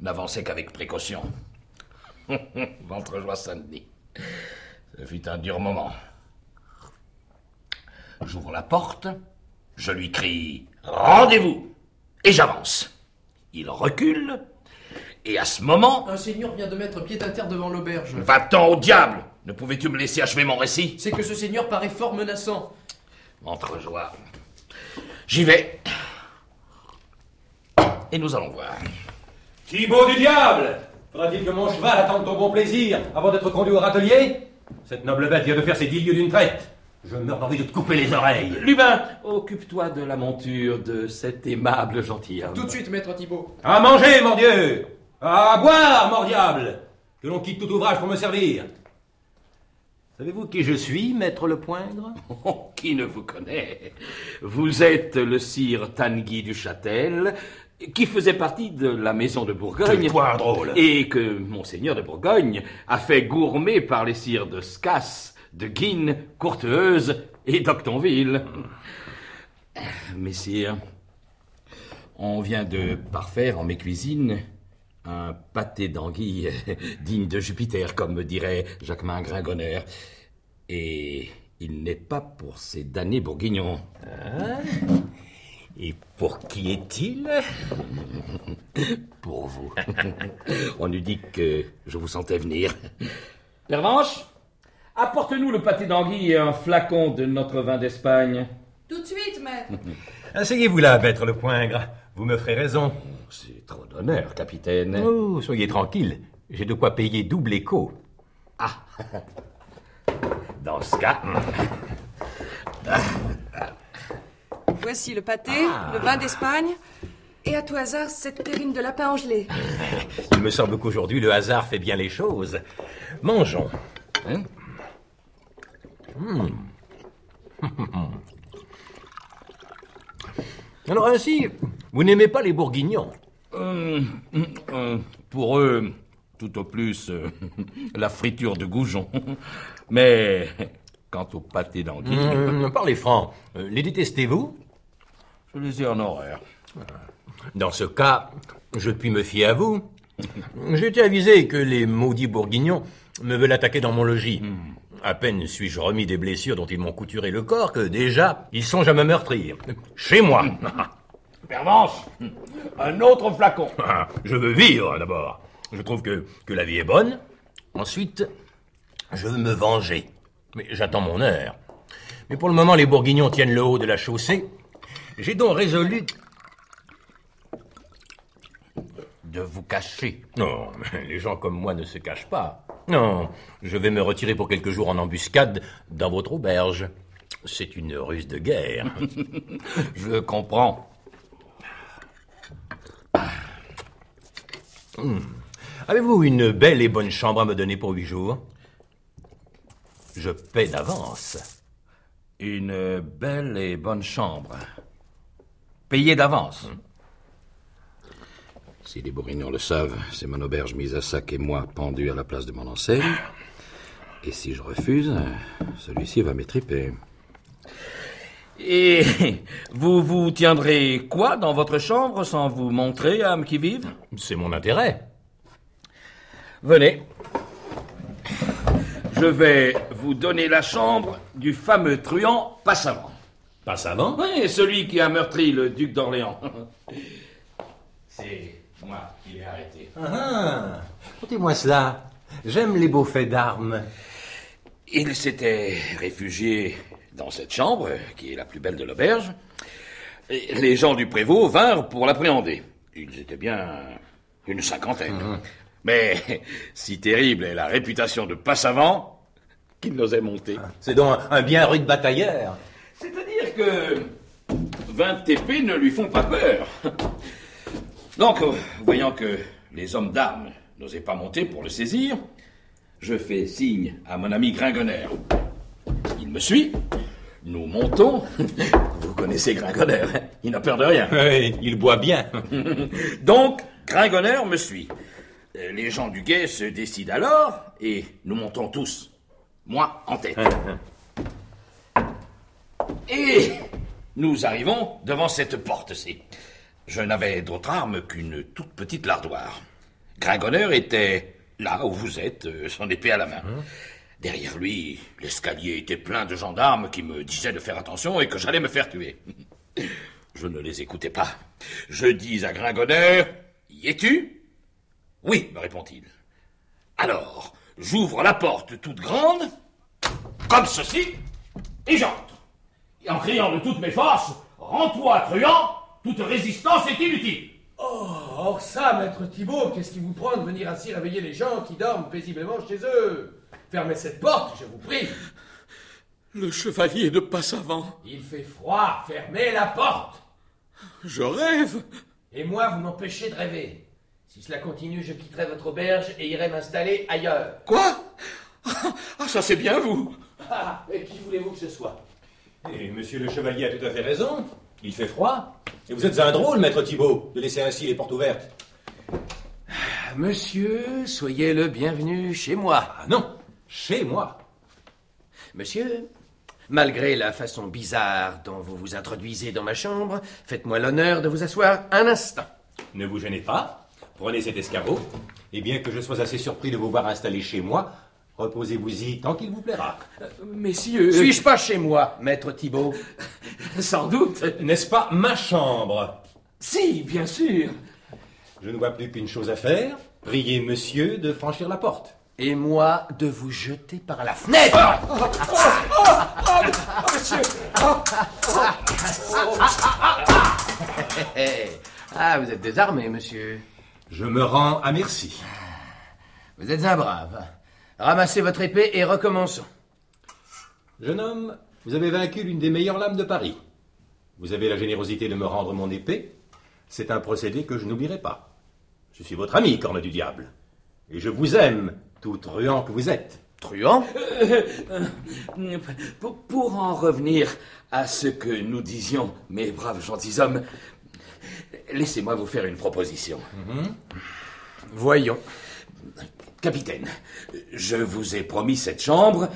n'avançaient 0.00 0.44
qu'avec 0.44 0.72
précaution. 0.72 1.22
Ventre-joie 2.86 3.36
Saint-Denis. 3.36 3.86
Ce 4.98 5.04
fut 5.06 5.28
un 5.28 5.38
dur 5.38 5.58
moment. 5.58 5.92
J'ouvre 8.24 8.52
la 8.52 8.62
porte, 8.62 9.08
je 9.76 9.90
lui 9.90 10.12
crie 10.12 10.66
Rendez-vous 10.84 11.74
Et 12.24 12.32
j'avance. 12.32 12.90
Il 13.52 13.68
recule, 13.68 14.40
et 15.24 15.38
à 15.38 15.44
ce 15.44 15.62
moment. 15.62 16.08
Un 16.08 16.16
seigneur 16.16 16.54
vient 16.54 16.68
de 16.68 16.76
mettre 16.76 17.04
pied 17.04 17.22
à 17.22 17.30
terre 17.30 17.48
devant 17.48 17.68
l'auberge. 17.68 18.14
Va-t'en 18.14 18.66
au 18.68 18.76
diable 18.76 19.24
Ne 19.44 19.52
pouvais-tu 19.52 19.88
me 19.88 19.98
laisser 19.98 20.22
achever 20.22 20.44
mon 20.44 20.56
récit? 20.56 20.96
C'est 20.98 21.10
que 21.10 21.22
ce 21.22 21.34
seigneur 21.34 21.68
paraît 21.68 21.88
fort 21.88 22.14
menaçant. 22.14 22.72
Ventre-joie. 23.42 24.12
J'y 25.26 25.44
vais. 25.44 25.80
Et 28.10 28.18
nous 28.18 28.34
allons 28.34 28.50
voir. 28.50 28.76
Thibaut 29.66 30.06
du 30.06 30.16
diable 30.16 30.78
Faudra-t-il 31.12 31.44
que 31.44 31.50
mon 31.50 31.70
cheval 31.72 31.98
attende 31.98 32.24
ton 32.24 32.38
bon 32.38 32.50
plaisir 32.50 33.00
avant 33.14 33.30
d'être 33.30 33.50
conduit 33.50 33.72
au 33.72 33.78
râtelier? 33.78 34.51
Cette 34.92 35.06
noble 35.06 35.30
bête 35.30 35.44
vient 35.46 35.56
de 35.56 35.62
faire 35.62 35.74
ses 35.74 35.86
dix 35.86 36.00
lieues 36.00 36.12
d'une 36.12 36.28
traite. 36.28 36.70
Je 37.02 37.16
meurs 37.16 37.38
d'envie 37.38 37.56
de 37.56 37.62
te 37.62 37.72
couper 37.72 37.96
les 37.96 38.12
oreilles. 38.12 38.50
Lubin, 38.60 39.00
occupe-toi 39.24 39.88
de 39.88 40.04
la 40.04 40.16
monture 40.16 40.80
de 40.80 41.06
cet 41.06 41.46
aimable 41.46 42.02
gentilhomme. 42.04 42.52
Tout 42.52 42.64
de 42.64 42.70
suite, 42.70 42.90
maître 42.90 43.14
Thibaut. 43.14 43.56
À 43.64 43.80
manger, 43.80 44.20
mon 44.22 44.36
Dieu 44.36 44.84
À 45.18 45.56
boire, 45.62 46.10
mon 46.12 46.28
diable 46.28 46.80
Que 47.22 47.28
l'on 47.28 47.40
quitte 47.40 47.58
tout 47.58 47.72
ouvrage 47.72 48.00
pour 48.00 48.06
me 48.06 48.16
servir. 48.16 48.64
Savez-vous 50.18 50.46
qui 50.46 50.62
je 50.62 50.74
suis, 50.74 51.14
maître 51.14 51.48
le 51.48 51.58
poindre? 51.58 52.12
Oh, 52.44 52.70
qui 52.76 52.94
ne 52.94 53.04
vous 53.04 53.22
connaît? 53.22 53.94
Vous 54.42 54.82
êtes 54.82 55.16
le 55.16 55.38
sire 55.38 55.94
Tanguy 55.94 56.42
du 56.42 56.52
Châtel, 56.52 57.34
qui 57.94 58.06
faisait 58.06 58.34
partie 58.34 58.70
de 58.70 58.88
la 58.88 59.12
maison 59.12 59.44
de 59.44 59.52
Bourgogne. 59.52 60.08
Drôle. 60.08 60.72
Et 60.76 61.08
que 61.08 61.38
monseigneur 61.38 61.94
de 61.94 62.02
Bourgogne 62.02 62.62
a 62.88 62.98
fait 62.98 63.22
gourmer 63.22 63.80
par 63.80 64.04
les 64.04 64.14
sires 64.14 64.46
de 64.46 64.60
Scas, 64.60 65.34
de 65.52 65.66
Guine, 65.66 66.16
Courteuse 66.38 67.24
et 67.46 67.60
d'Octonville. 67.60 68.44
Messire, 70.16 70.76
on 72.16 72.40
vient 72.40 72.64
de 72.64 72.94
parfaire 72.94 73.58
en 73.58 73.64
mes 73.64 73.76
cuisines 73.76 74.38
un 75.04 75.34
pâté 75.52 75.88
d'anguille 75.88 76.50
digne 77.02 77.26
de 77.26 77.40
Jupiter, 77.40 77.94
comme 77.94 78.14
me 78.14 78.24
dirait 78.24 78.64
Jacquemin 78.82 79.22
Gringonner. 79.22 79.80
Et 80.68 81.30
il 81.60 81.82
n'est 81.82 81.96
pas 81.96 82.20
pour 82.20 82.58
ces 82.58 82.84
damnés 82.84 83.20
bourguignons. 83.20 83.80
Hein 84.04 84.60
Et 85.78 85.94
pour 86.16 86.38
qui 86.40 86.72
est-il 86.72 87.28
Pour 89.20 89.46
vous. 89.46 89.72
On 90.78 90.92
eût 90.92 91.00
dit 91.00 91.20
que 91.32 91.64
je 91.86 91.98
vous 91.98 92.08
sentais 92.08 92.38
venir. 92.38 92.74
Pervenche, 93.68 94.26
apporte-nous 94.96 95.50
le 95.50 95.62
pâté 95.62 95.86
d'anguille 95.86 96.32
et 96.32 96.36
un 96.36 96.52
flacon 96.52 97.10
de 97.10 97.24
notre 97.24 97.60
vin 97.62 97.78
d'Espagne. 97.78 98.46
Tout 98.88 99.00
de 99.00 99.06
suite, 99.06 99.40
maître. 99.42 99.82
Asseyez-vous 100.34 100.78
là, 100.78 100.98
maître 100.98 101.24
le 101.24 101.34
poingre. 101.34 101.88
Vous 102.14 102.24
me 102.24 102.36
ferez 102.36 102.54
raison. 102.54 102.92
C'est 103.30 103.64
trop 103.64 103.86
d'honneur, 103.86 104.34
capitaine. 104.34 104.96
Oh, 105.02 105.40
soyez 105.40 105.66
tranquille. 105.66 106.20
J'ai 106.50 106.66
de 106.66 106.74
quoi 106.74 106.94
payer 106.94 107.24
double 107.24 107.54
écho. 107.54 107.92
Ah 108.58 108.84
Dans 110.62 110.80
ce 110.82 110.96
cas. 110.96 111.22
Voici 114.82 115.14
le 115.14 115.22
pâté, 115.22 115.52
le 115.92 115.98
vin 115.98 116.16
d'Espagne, 116.16 116.66
et 117.44 117.54
à 117.56 117.62
tout 117.62 117.76
hasard, 117.76 118.08
cette 118.08 118.42
terrine 118.44 118.72
de 118.72 118.80
lapin 118.80 119.10
en 119.10 119.16
gelée. 119.16 119.46
Il 120.32 120.38
me 120.40 120.50
semble 120.50 120.78
qu'aujourd'hui, 120.78 121.20
le 121.20 121.32
hasard 121.32 121.66
fait 121.66 121.78
bien 121.78 121.96
les 121.96 122.08
choses. 122.08 122.58
Mangeons. 123.22 123.70
Hein 124.28 124.42
Hmm. 126.18 126.48
Alors 130.88 131.06
ainsi, 131.06 131.46
vous 131.90 132.04
n'aimez 132.04 132.28
pas 132.28 132.42
les 132.42 132.52
bourguignons 132.52 133.10
Euh, 133.54 134.02
euh, 134.72 134.98
pour 135.30 135.58
eux, 135.58 135.90
tout 136.38 136.58
au 136.58 136.64
plus, 136.64 137.08
euh, 137.08 137.30
la 137.96 138.10
friture 138.10 138.58
de 138.58 138.66
goujon. 138.66 139.08
Mais 139.88 140.48
quant 141.10 141.26
au 141.32 141.40
pâté 141.40 141.82
d'anguille... 141.82 142.18
Hmm, 142.18 142.70
Parlez 142.70 142.94
franc, 142.94 143.32
euh, 143.56 143.68
les 143.70 143.82
détestez-vous? 143.82 144.54
Je 145.54 145.60
les 145.60 145.82
ai 145.82 145.86
en 145.86 145.98
horreur. 146.00 146.40
Dans 147.54 147.70
ce 147.70 147.84
cas, 147.84 148.30
je 148.76 148.90
puis 148.90 149.10
me 149.10 149.22
fier 149.22 149.46
à 149.46 149.52
vous. 149.52 149.82
J'ai 150.72 150.86
été 150.86 151.02
avisé 151.02 151.46
que 151.46 151.58
les 151.58 151.84
maudits 151.84 152.26
bourguignons 152.26 152.82
me 153.22 153.36
veulent 153.36 153.52
attaquer 153.52 153.80
dans 153.80 153.92
mon 153.92 154.04
logis. 154.04 154.42
À 155.02 155.14
peine 155.14 155.46
suis-je 155.46 155.78
remis 155.78 156.06
des 156.06 156.16
blessures 156.16 156.56
dont 156.56 156.64
ils 156.64 156.78
m'ont 156.78 156.92
couturé 156.92 157.30
le 157.30 157.42
corps 157.42 157.72
que 157.72 157.80
déjà, 157.80 158.48
ils 158.52 158.64
songent 158.64 158.88
à 158.88 158.94
me 158.94 159.04
meurtrir. 159.04 159.56
Chez 159.94 160.22
moi. 160.22 160.44
Pervenche 161.48 162.06
Un 162.78 163.00
autre 163.02 163.30
flacon 163.32 163.68
Je 164.24 164.36
veux 164.36 164.52
vivre 164.52 164.98
d'abord. 164.98 165.40
Je 165.72 165.82
trouve 165.82 166.00
que, 166.00 166.24
que 166.46 166.54
la 166.54 166.64
vie 166.64 166.78
est 166.78 166.84
bonne. 166.84 167.18
Ensuite, 167.74 168.26
je 169.12 169.26
veux 169.26 169.38
me 169.38 169.52
venger. 169.52 170.08
Mais 170.54 170.66
j'attends 170.70 171.00
mon 171.02 171.20
heure. 171.20 171.56
Mais 172.30 172.36
pour 172.38 172.48
le 172.48 172.54
moment, 172.54 172.74
les 172.74 172.86
bourguignons 172.86 173.28
tiennent 173.28 173.52
le 173.52 173.62
haut 173.62 173.78
de 173.78 173.84
la 173.84 173.98
chaussée. 173.98 174.46
J'ai 175.22 175.36
donc 175.36 175.56
résolu 175.56 176.04
de 179.22 179.40
vous 179.40 179.62
cacher. 179.62 180.20
Non, 180.36 180.72
les 181.06 181.20
gens 181.20 181.36
comme 181.36 181.54
moi 181.54 181.74
ne 181.74 181.84
se 181.84 181.98
cachent 181.98 182.26
pas. 182.26 182.66
Non, 182.88 183.30
je 183.62 183.76
vais 183.76 183.90
me 183.90 184.02
retirer 184.02 184.34
pour 184.34 184.48
quelques 184.48 184.70
jours 184.70 184.88
en 184.88 184.98
embuscade 184.98 185.62
dans 185.92 186.10
votre 186.10 186.32
auberge. 186.32 186.88
C'est 187.44 187.76
une 187.76 187.96
ruse 187.96 188.26
de 188.26 188.38
guerre. 188.38 188.92
Je 189.94 190.18
comprends. 190.18 190.90
Hmm. 194.98 195.20
Avez-vous 195.86 196.24
une 196.24 196.50
belle 196.50 196.82
et 196.82 196.88
bonne 196.88 197.10
chambre 197.10 197.42
à 197.42 197.44
me 197.44 197.54
donner 197.54 197.76
pour 197.76 197.92
huit 197.92 198.06
jours? 198.06 198.42
Je 200.16 200.30
paie 200.30 200.66
d'avance. 200.66 201.62
Une 202.40 202.98
belle 202.98 203.56
et 203.56 203.76
bonne 203.76 204.02
chambre. 204.02 204.56
Payée 205.92 206.16
d'avance. 206.16 206.70
Si 208.82 209.02
les 209.02 209.10
bourguignons 209.10 209.50
le 209.50 209.58
savent, 209.58 209.94
c'est 210.10 210.26
mon 210.26 210.40
auberge 210.40 210.72
mise 210.72 210.94
à 210.94 211.02
sac 211.02 211.34
et 211.34 211.36
moi 211.36 211.66
pendu 211.74 212.10
à 212.10 212.14
la 212.14 212.24
place 212.24 212.46
de 212.46 212.52
mon 212.52 212.66
enseigne. 212.66 213.04
Et 214.24 214.32
si 214.32 214.54
je 214.54 214.62
refuse, 214.62 215.12
celui-ci 215.76 216.22
va 216.22 216.32
m'étriper. 216.32 216.94
Et 218.58 219.02
vous 219.72 220.02
vous 220.02 220.30
tiendrez 220.30 221.08
quoi 221.10 221.36
dans 221.36 221.52
votre 221.52 221.76
chambre 221.76 222.24
sans 222.24 222.48
vous 222.48 222.70
montrer, 222.70 223.22
âme 223.22 223.44
qui 223.44 223.58
vive? 223.58 223.86
C'est 224.16 224.34
mon 224.34 224.54
intérêt. 224.54 225.08
Venez. 226.62 227.02
Je 229.20 229.26
vais 229.26 229.76
vous 229.90 230.14
donner 230.14 230.48
la 230.48 230.62
chambre 230.62 231.18
du 231.34 231.52
fameux 231.52 232.00
truand 232.00 232.56
Passavant. 232.64 233.11
Passavant 233.64 234.16
Oui, 234.18 234.48
celui 234.48 234.88
qui 234.88 235.00
a 235.00 235.08
meurtri 235.08 235.52
le 235.52 235.70
duc 235.70 235.92
d'Orléans. 235.92 236.40
C'est 238.08 238.56
moi 238.84 239.14
qui 239.24 239.34
l'ai 239.34 239.44
arrêté. 239.44 239.88
Ah, 239.96 240.80
Contez-moi 241.20 241.54
cela. 241.54 242.04
J'aime 242.44 242.76
les 242.76 242.88
beaux 242.88 243.04
faits 243.04 243.28
d'armes. 243.28 243.82
Il 244.92 245.14
s'était 245.14 245.76
réfugié 245.98 246.76
dans 247.12 247.30
cette 247.30 247.52
chambre, 247.52 247.88
qui 248.16 248.32
est 248.32 248.36
la 248.36 248.44
plus 248.44 248.58
belle 248.60 248.76
de 248.76 248.84
l'auberge. 248.84 249.32
Les 250.28 250.76
gens 250.76 250.94
du 250.94 251.06
prévôt 251.08 251.48
vinrent 251.48 251.88
pour 251.88 252.06
l'appréhender. 252.06 252.62
Ils 252.96 253.20
étaient 253.20 253.36
bien 253.36 253.80
une 254.46 254.60
cinquantaine. 254.60 255.38
Mais 255.84 256.42
si 256.74 256.98
terrible 257.00 257.44
est 257.44 257.54
la 257.54 257.66
réputation 257.66 258.26
de 258.26 258.34
Passavant 258.34 259.20
qu'il 259.80 259.94
n'osait 259.94 260.20
monter. 260.20 260.56
C'est 260.80 260.94
donc 260.94 261.18
un, 261.30 261.36
un 261.36 261.42
bien 261.42 261.66
rude 261.66 261.84
batailleur. 261.86 262.56
C'est-à-dire 263.02 263.54
que 263.56 264.02
20 264.92 265.28
épées 265.28 265.62
ne 265.62 265.74
lui 265.74 265.90
font 265.90 266.08
pas 266.08 266.22
peur. 266.22 266.68
Donc, 268.16 268.38
voyant 268.84 269.10
que 269.10 269.38
les 269.74 269.96
hommes 269.96 270.12
d'armes 270.12 270.50
n'osaient 270.78 271.00
pas 271.00 271.16
monter 271.16 271.44
pour 271.44 271.64
le 271.64 271.68
saisir, 271.68 272.16
je 273.00 273.18
fais 273.18 273.48
signe 273.48 273.96
à 274.06 274.16
mon 274.18 274.30
ami 274.30 274.52
Gringoner. 274.52 275.08
Il 276.20 276.28
me 276.28 276.38
suit, 276.38 276.70
nous 277.42 277.66
montons. 277.66 278.22
Vous 279.00 279.14
connaissez 279.14 279.54
Gringoner, 279.54 280.02
hein? 280.02 280.20
Il 280.44 280.52
n'a 280.52 280.60
peur 280.60 280.76
de 280.76 280.84
rien. 280.84 281.08
Oui, 281.10 281.56
il 281.60 281.76
boit 281.76 281.96
bien. 281.96 282.26
Donc, 283.22 283.62
Gringoner 283.84 284.44
me 284.46 284.56
suit. 284.56 284.86
Les 285.54 285.90
gens 285.90 286.06
du 286.06 286.22
guet 286.22 286.46
se 286.46 286.64
décident 286.64 287.14
alors, 287.14 287.64
et 287.80 288.04
nous 288.24 288.36
montons 288.36 288.68
tous. 288.68 289.10
Moi 289.66 290.04
en 290.06 290.18
tête. 290.18 290.38
Et 293.08 293.52
nous 294.16 294.46
arrivons 294.46 294.98
devant 295.04 295.28
cette 295.28 295.56
porte-ci. 295.56 296.18
Je 296.86 297.00
n'avais 297.00 297.42
d'autre 297.42 297.70
arme 297.70 298.02
qu'une 298.02 298.44
toute 298.54 298.72
petite 298.72 299.06
lardoire. 299.06 299.62
Gringoner 300.18 300.76
était 300.76 301.36
là 301.58 301.84
où 301.86 301.92
vous 301.92 302.18
êtes, 302.20 302.46
euh, 302.46 302.68
son 302.68 302.90
épée 302.90 303.12
à 303.12 303.16
la 303.16 303.26
main. 303.26 303.42
Derrière 304.20 304.56
lui, 304.58 305.00
l'escalier 305.20 305.78
était 305.78 305.96
plein 305.96 306.24
de 306.24 306.36
gendarmes 306.36 306.90
qui 306.90 307.02
me 307.02 307.24
disaient 307.24 307.52
de 307.52 307.58
faire 307.58 307.78
attention 307.78 308.20
et 308.20 308.28
que 308.28 308.38
j'allais 308.38 308.60
me 308.60 308.68
faire 308.68 308.88
tuer. 308.88 309.16
Je 310.34 310.46
ne 310.46 310.60
les 310.60 310.80
écoutais 310.80 311.10
pas. 311.10 311.28
Je 311.88 312.06
dis 312.06 312.44
à 312.44 312.52
Gringoner, 312.52 313.24
Y 313.70 313.88
es-tu? 313.88 314.42
Oui, 315.22 315.50
me 315.54 315.60
répond-il. 315.60 316.04
Alors, 316.96 317.54
j'ouvre 317.78 318.22
la 318.22 318.34
porte 318.34 318.80
toute 318.80 319.00
grande, 319.00 319.42
comme 320.48 320.66
ceci, 320.66 321.14
et 321.86 321.96
j'entre. 321.96 322.31
Et 323.04 323.10
en 323.10 323.18
criant 323.18 323.52
de 323.52 323.60
toutes 323.60 323.80
mes 323.80 323.90
forces, 323.90 324.32
Rends-toi, 324.62 325.20
truand, 325.28 325.76
toute 326.04 326.20
résistance 326.20 326.88
est 326.88 327.02
inutile. 327.02 327.50
Oh, 327.76 328.06
or 328.38 328.60
ça, 328.60 328.94
maître 328.94 329.26
Thibault, 329.26 329.70
qu'est-ce 329.74 329.92
qui 329.92 329.98
vous 329.98 330.12
prend 330.12 330.36
de 330.36 330.44
venir 330.44 330.70
ainsi 330.70 330.94
réveiller 330.94 331.20
les 331.20 331.34
gens 331.34 331.62
qui 331.66 331.74
dorment 331.74 332.08
paisiblement 332.08 332.56
chez 332.66 332.78
eux? 332.84 333.42
Fermez 333.70 333.96
cette 333.96 334.20
porte, 334.20 334.56
je 334.60 334.64
vous 334.64 334.78
prie. 334.78 335.08
Le 336.32 336.50
chevalier 336.50 337.10
de 337.10 337.18
Passavant. 337.18 337.98
Il 338.06 338.22
fait 338.22 338.44
froid, 338.44 339.04
fermez 339.06 339.50
la 339.52 339.66
porte. 339.66 340.22
Je 341.04 341.22
rêve. 341.22 341.82
Et 342.32 342.44
moi, 342.44 342.68
vous 342.68 342.80
m'empêchez 342.80 343.30
de 343.30 343.34
rêver. 343.34 343.84
Si 344.28 344.40
cela 344.42 344.58
continue, 344.58 345.02
je 345.02 345.12
quitterai 345.12 345.46
votre 345.46 345.66
auberge 345.66 346.14
et 346.18 346.28
irai 346.28 346.48
m'installer 346.48 347.04
ailleurs. 347.08 347.62
Quoi? 347.66 347.96
Ah, 349.18 349.28
ça 349.28 349.42
c'est 349.42 349.56
bien 349.56 349.80
vous. 349.80 350.16
Ah, 350.50 350.86
et 350.90 351.04
qui 351.04 351.18
voulez-vous 351.18 351.50
que 351.50 351.58
ce 351.58 351.68
soit? 351.68 352.00
Et 352.70 352.90
monsieur 352.90 353.18
le 353.18 353.28
chevalier 353.28 353.64
a 353.66 353.76
tout 353.76 353.84
à 353.84 353.90
fait 353.90 354.02
raison. 354.02 354.44
Il 354.84 354.92
fait 354.92 355.06
froid. 355.06 355.60
Et 355.88 355.94
vous 355.94 356.06
êtes 356.06 356.18
un 356.20 356.30
drôle, 356.30 356.58
maître 356.60 356.82
Thibault, 356.82 357.32
de 357.34 357.40
laisser 357.40 357.62
ainsi 357.62 357.86
les 357.86 357.94
portes 357.94 358.12
ouvertes. 358.12 358.48
Monsieur, 360.16 361.06
soyez 361.06 361.54
le 361.54 361.68
bienvenu 361.68 362.34
chez 362.34 362.54
moi. 362.54 362.94
Ah 362.98 363.06
non, 363.08 363.36
chez 363.66 364.04
moi. 364.04 364.38
Monsieur, 365.54 366.08
malgré 366.68 367.16
la 367.16 367.32
façon 367.32 367.66
bizarre 367.66 368.42
dont 368.44 368.60
vous 368.60 368.76
vous 368.76 368.94
introduisez 368.94 369.50
dans 369.52 369.62
ma 369.62 369.74
chambre, 369.74 370.20
faites-moi 370.46 370.78
l'honneur 370.78 371.20
de 371.20 371.28
vous 371.28 371.42
asseoir 371.42 371.84
un 371.90 372.06
instant. 372.06 372.46
Ne 372.94 373.06
vous 373.06 373.18
gênez 373.18 373.40
pas. 373.40 373.88
Prenez 374.16 374.40
cet 374.40 374.56
escabeau. 374.56 375.00
Et 375.52 375.62
bien 375.62 375.80
que 375.80 375.90
je 375.90 376.00
sois 376.00 376.20
assez 376.20 376.38
surpris 376.38 376.70
de 376.70 376.76
vous 376.76 376.90
voir 376.90 377.06
installé 377.06 377.40
chez 377.40 377.60
moi, 377.60 377.92
reposez-vous-y 378.42 379.20
tant 379.20 379.34
qu'il 379.34 379.50
vous 379.50 379.62
plaira. 379.62 379.96
Messieurs. 380.44 381.12
Suis-je 381.12 381.42
pas 381.42 381.56
chez 381.56 381.78
moi, 381.78 382.16
maître 382.20 382.52
Thibault 382.52 382.94
Sans 383.78 384.08
doute. 384.08 384.42
N'est-ce 384.60 384.86
pas 384.86 385.08
ma 385.12 385.36
chambre 385.36 386.22
Si, 386.58 387.02
bien 387.02 387.26
sûr. 387.26 387.70
Je 388.62 388.70
ne 388.70 388.76
vois 388.76 388.90
plus 388.90 389.10
qu'une 389.10 389.28
chose 389.28 389.50
à 389.50 389.56
faire. 389.56 389.96
Priez 390.22 390.60
monsieur 390.60 391.18
de 391.18 391.32
franchir 391.32 391.68
la 391.68 391.76
porte. 391.76 392.14
Et 392.38 392.54
moi 392.54 393.06
de 393.18 393.26
vous 393.26 393.50
jeter 393.50 393.98
par 393.98 394.24
la 394.24 394.34
fenêtre. 394.34 394.78
monsieur 397.12 397.36
Ah, 402.16 402.38
vous 402.38 402.50
êtes 402.50 402.60
désarmé, 402.60 403.08
monsieur. 403.08 403.60
Je 404.10 404.24
me 404.24 404.42
rends 404.44 404.80
à 404.80 404.92
merci. 404.92 405.42
Vous 406.58 406.70
êtes 406.70 406.84
un 406.84 406.96
brave. 406.96 407.44
Ramassez 408.02 408.40
votre 408.40 408.60
épée 408.62 408.90
et 408.94 409.04
recommençons. 409.04 409.64
Jeune 411.00 411.20
homme, 411.20 411.56
vous 411.84 411.94
avez 411.94 412.10
vaincu 412.10 412.42
l'une 412.42 412.58
des 412.58 412.68
meilleures 412.68 412.98
lames 412.98 413.16
de 413.16 413.22
Paris. 413.22 413.56
Vous 414.40 414.52
avez 414.52 414.68
la 414.68 414.76
générosité 414.76 415.28
de 415.28 415.36
me 415.36 415.46
rendre 415.46 415.72
mon 415.72 415.88
épée. 415.88 416.34
C'est 416.88 417.12
un 417.12 417.20
procédé 417.20 417.62
que 417.64 417.78
je 417.78 417.86
n'oublierai 417.86 418.20
pas. 418.20 418.58
Je 419.12 419.22
suis 419.22 419.36
votre 419.36 419.54
ami, 419.54 419.78
corne 419.78 420.00
du 420.00 420.10
diable. 420.10 420.50
Et 421.12 421.20
je 421.20 421.28
vous 421.28 421.54
aime, 421.54 421.96
tout 422.20 422.38
truand 422.38 422.82
que 422.82 422.90
vous 422.90 423.08
êtes. 423.08 423.38
Truand? 423.60 424.04
Pour, 426.18 426.38
pour 426.38 426.74
en 426.74 426.96
revenir 426.96 427.54
à 427.92 428.08
ce 428.08 428.26
que 428.26 428.62
nous 428.62 428.82
disions, 428.82 429.32
mes 429.48 429.70
braves 429.70 430.04
gentilshommes, 430.04 430.64
laissez-moi 431.92 432.34
vous 432.34 432.46
faire 432.46 432.64
une 432.64 432.76
proposition. 432.76 433.38
Voyons. 434.92 435.38
Capitaine, 436.62 437.08
je 437.72 437.96
vous 437.96 438.36
ai 438.36 438.44
promis 438.44 438.76
cette 438.76 439.02
chambre, 439.02 439.48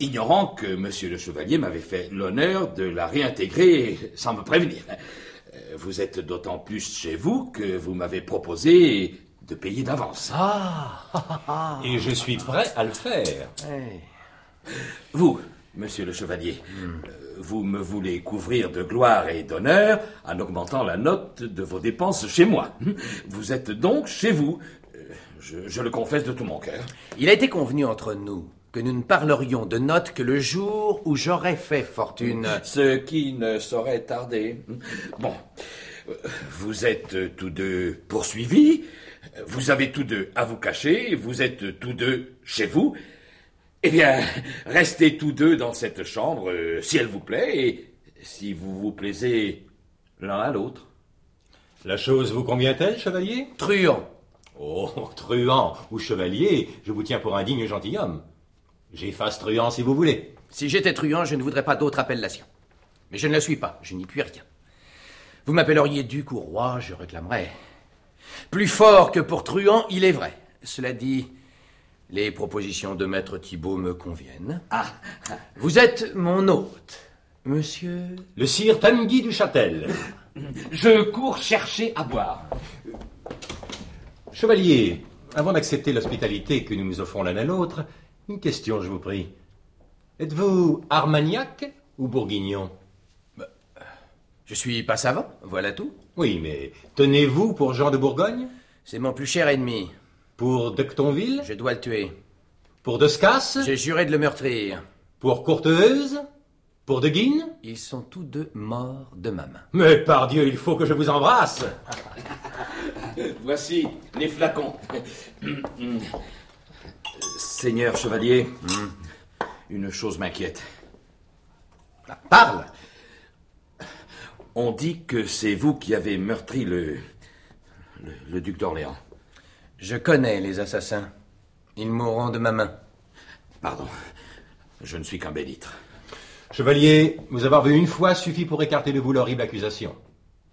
ignorant 0.00 0.48
que 0.48 0.74
monsieur 0.74 1.08
le 1.08 1.16
chevalier 1.16 1.58
m'avait 1.58 1.78
fait 1.78 2.08
l'honneur 2.10 2.74
de 2.74 2.82
la 2.82 3.06
réintégrer 3.06 3.96
sans 4.16 4.34
me 4.34 4.42
prévenir. 4.42 4.82
Vous 5.76 6.00
êtes 6.00 6.18
d'autant 6.18 6.58
plus 6.58 6.80
chez 6.92 7.14
vous 7.14 7.44
que 7.52 7.76
vous 7.76 7.94
m'avez 7.94 8.20
proposé 8.20 9.14
de 9.46 9.54
payer 9.54 9.84
d'avance. 9.84 10.32
Ah 10.34 11.80
Et 11.84 12.00
je 12.00 12.10
suis 12.10 12.36
prêt 12.36 12.66
à 12.74 12.82
le 12.82 12.90
faire. 12.90 13.48
Vous, 15.12 15.40
monsieur 15.76 16.04
le 16.04 16.12
chevalier, 16.12 16.60
euh, 16.82 17.36
vous 17.38 17.62
me 17.62 17.78
voulez 17.78 18.22
couvrir 18.22 18.70
de 18.70 18.82
gloire 18.82 19.28
et 19.28 19.44
d'honneur 19.44 20.00
en 20.24 20.38
augmentant 20.40 20.82
la 20.82 20.96
note 20.96 21.42
de 21.42 21.62
vos 21.62 21.78
dépenses 21.78 22.26
chez 22.26 22.44
moi. 22.44 22.76
Vous 23.28 23.52
êtes 23.52 23.70
donc 23.70 24.06
chez 24.06 24.32
vous. 24.32 24.58
Je, 25.40 25.68
je 25.68 25.82
le 25.82 25.90
confesse 25.90 26.24
de 26.24 26.32
tout 26.32 26.44
mon 26.44 26.58
cœur. 26.58 26.84
Il 27.18 27.28
a 27.28 27.32
été 27.32 27.48
convenu 27.48 27.84
entre 27.84 28.14
nous 28.14 28.48
que 28.72 28.80
nous 28.80 28.92
ne 28.92 29.02
parlerions 29.02 29.66
de 29.66 29.78
notes 29.78 30.12
que 30.12 30.22
le 30.22 30.38
jour 30.38 31.02
où 31.04 31.16
j'aurais 31.16 31.56
fait 31.56 31.82
fortune. 31.82 32.46
Ce 32.62 32.96
qui 32.96 33.32
ne 33.32 33.58
saurait 33.58 34.02
tarder. 34.02 34.62
Bon, 35.18 35.34
vous 36.50 36.86
êtes 36.86 37.36
tous 37.36 37.50
deux 37.50 37.98
poursuivis, 38.08 38.84
vous 39.46 39.70
avez 39.70 39.90
tous 39.90 40.04
deux 40.04 40.30
à 40.34 40.44
vous 40.44 40.56
cacher, 40.56 41.14
vous 41.14 41.42
êtes 41.42 41.80
tous 41.80 41.94
deux 41.94 42.34
chez 42.44 42.66
vous. 42.66 42.94
Eh 43.82 43.90
bien, 43.90 44.20
restez 44.66 45.16
tous 45.16 45.32
deux 45.32 45.56
dans 45.56 45.72
cette 45.72 46.04
chambre, 46.04 46.50
euh, 46.50 46.82
si 46.82 46.98
elle 46.98 47.06
vous 47.06 47.18
plaît, 47.20 47.58
et 47.58 47.92
si 48.20 48.52
vous 48.52 48.78
vous 48.78 48.92
plaisez 48.92 49.66
l'un 50.20 50.38
à 50.38 50.52
l'autre. 50.52 50.86
La 51.86 51.96
chose 51.96 52.30
vous 52.30 52.44
convient-elle, 52.44 52.98
chevalier? 52.98 53.46
Truand. 53.56 54.06
Oh, 54.62 55.08
truand 55.16 55.74
ou 55.90 55.98
chevalier, 55.98 56.68
je 56.84 56.92
vous 56.92 57.02
tiens 57.02 57.18
pour 57.18 57.34
un 57.34 57.44
digne 57.44 57.66
gentilhomme. 57.66 58.22
J'efface 58.92 59.38
truand 59.38 59.70
si 59.70 59.80
vous 59.80 59.94
voulez. 59.94 60.34
Si 60.50 60.68
j'étais 60.68 60.92
truand, 60.92 61.24
je 61.24 61.34
ne 61.34 61.42
voudrais 61.42 61.64
pas 61.64 61.76
d'autre 61.76 61.98
appellation. 61.98 62.44
Mais 63.10 63.16
je 63.16 63.26
ne 63.26 63.32
le 63.32 63.40
suis 63.40 63.56
pas, 63.56 63.80
je 63.82 63.94
n'y 63.94 64.04
puis 64.04 64.20
rien. 64.20 64.42
Vous 65.46 65.54
m'appelleriez 65.54 66.02
duc 66.02 66.30
ou 66.32 66.40
roi, 66.40 66.78
je 66.78 66.92
réclamerais. 66.92 67.50
Plus 68.50 68.68
fort 68.68 69.12
que 69.12 69.20
pour 69.20 69.44
truand, 69.44 69.86
il 69.88 70.04
est 70.04 70.12
vrai. 70.12 70.36
Cela 70.62 70.92
dit, 70.92 71.28
les 72.10 72.30
propositions 72.30 72.94
de 72.94 73.06
maître 73.06 73.38
Thibault 73.38 73.78
me 73.78 73.94
conviennent. 73.94 74.60
Ah 74.68 74.92
Vous 75.56 75.78
êtes 75.78 76.14
mon 76.14 76.46
hôte, 76.48 77.00
monsieur. 77.46 78.02
Le 78.36 78.44
sire 78.44 78.78
Tanguy 78.78 79.22
du 79.22 79.32
Châtel. 79.32 79.88
Je 80.70 81.00
cours 81.04 81.38
chercher 81.38 81.94
à 81.96 82.04
boire. 82.04 82.44
Chevalier, 84.32 85.04
avant 85.34 85.52
d'accepter 85.52 85.92
l'hospitalité 85.92 86.64
que 86.64 86.74
nous 86.74 86.84
nous 86.84 87.00
offrons 87.00 87.22
l'un 87.22 87.36
à 87.36 87.44
l'autre, 87.44 87.84
une 88.28 88.40
question, 88.40 88.80
je 88.80 88.88
vous 88.88 89.00
prie. 89.00 89.28
Êtes-vous 90.20 90.84
Armagnac 90.88 91.72
ou 91.98 92.06
Bourguignon? 92.08 92.70
Je 94.46 94.54
suis 94.54 94.82
pas 94.82 94.96
savant, 94.96 95.26
voilà 95.42 95.72
tout. 95.72 95.92
Oui, 96.16 96.38
mais 96.42 96.72
tenez-vous 96.94 97.54
pour 97.54 97.74
Jean 97.74 97.90
de 97.90 97.96
Bourgogne? 97.96 98.48
C'est 98.84 98.98
mon 98.98 99.12
plus 99.12 99.26
cher 99.26 99.48
ennemi. 99.48 99.90
Pour 100.36 100.72
Dectonville? 100.72 101.42
Je 101.44 101.54
dois 101.54 101.74
le 101.74 101.80
tuer. 101.80 102.12
Pour 102.82 102.98
Descas 102.98 103.58
J'ai 103.64 103.76
juré 103.76 104.06
de 104.06 104.12
le 104.12 104.18
meurtrir. 104.18 104.82
Pour 105.18 105.44
Courteheuse? 105.44 106.20
Pour 106.86 107.00
De 107.00 107.08
Guine 107.08 107.46
Ils 107.62 107.78
sont 107.78 108.00
tous 108.02 108.24
deux 108.24 108.50
morts 108.54 109.12
de 109.16 109.30
ma 109.30 109.46
main. 109.46 109.60
Mais 109.72 109.98
par 109.98 110.26
Dieu, 110.26 110.48
il 110.48 110.56
faut 110.56 110.76
que 110.76 110.86
je 110.86 110.94
vous 110.94 111.08
embrasse 111.08 111.64
Voici 113.42 113.86
les 114.18 114.28
flacons. 114.28 114.74
Seigneur 117.38 117.96
chevalier, 117.96 118.48
une 119.68 119.90
chose 119.90 120.18
m'inquiète. 120.18 120.62
Parle 122.28 122.66
On 124.54 124.72
dit 124.72 125.02
que 125.04 125.26
c'est 125.26 125.54
vous 125.54 125.74
qui 125.74 125.94
avez 125.94 126.18
meurtri 126.18 126.64
le, 126.64 126.98
le, 128.02 128.12
le 128.28 128.40
duc 128.40 128.58
d'Orléans. 128.58 128.96
Je 129.78 129.96
connais 129.96 130.40
les 130.40 130.60
assassins. 130.60 131.12
Ils 131.76 131.90
mourront 131.90 132.30
de 132.30 132.38
ma 132.38 132.52
main. 132.52 132.74
Pardon, 133.60 133.86
je 134.82 134.96
ne 134.96 135.02
suis 135.04 135.18
qu'un 135.18 135.30
bélitre. 135.30 135.74
Chevalier, 136.52 137.20
vous 137.30 137.44
avoir 137.44 137.62
vu 137.62 137.74
une 137.74 137.86
fois 137.86 138.14
suffit 138.14 138.44
pour 138.44 138.62
écarter 138.62 138.92
de 138.92 139.00
vous 139.00 139.12
l'horrible 139.12 139.42
accusation. 139.42 139.96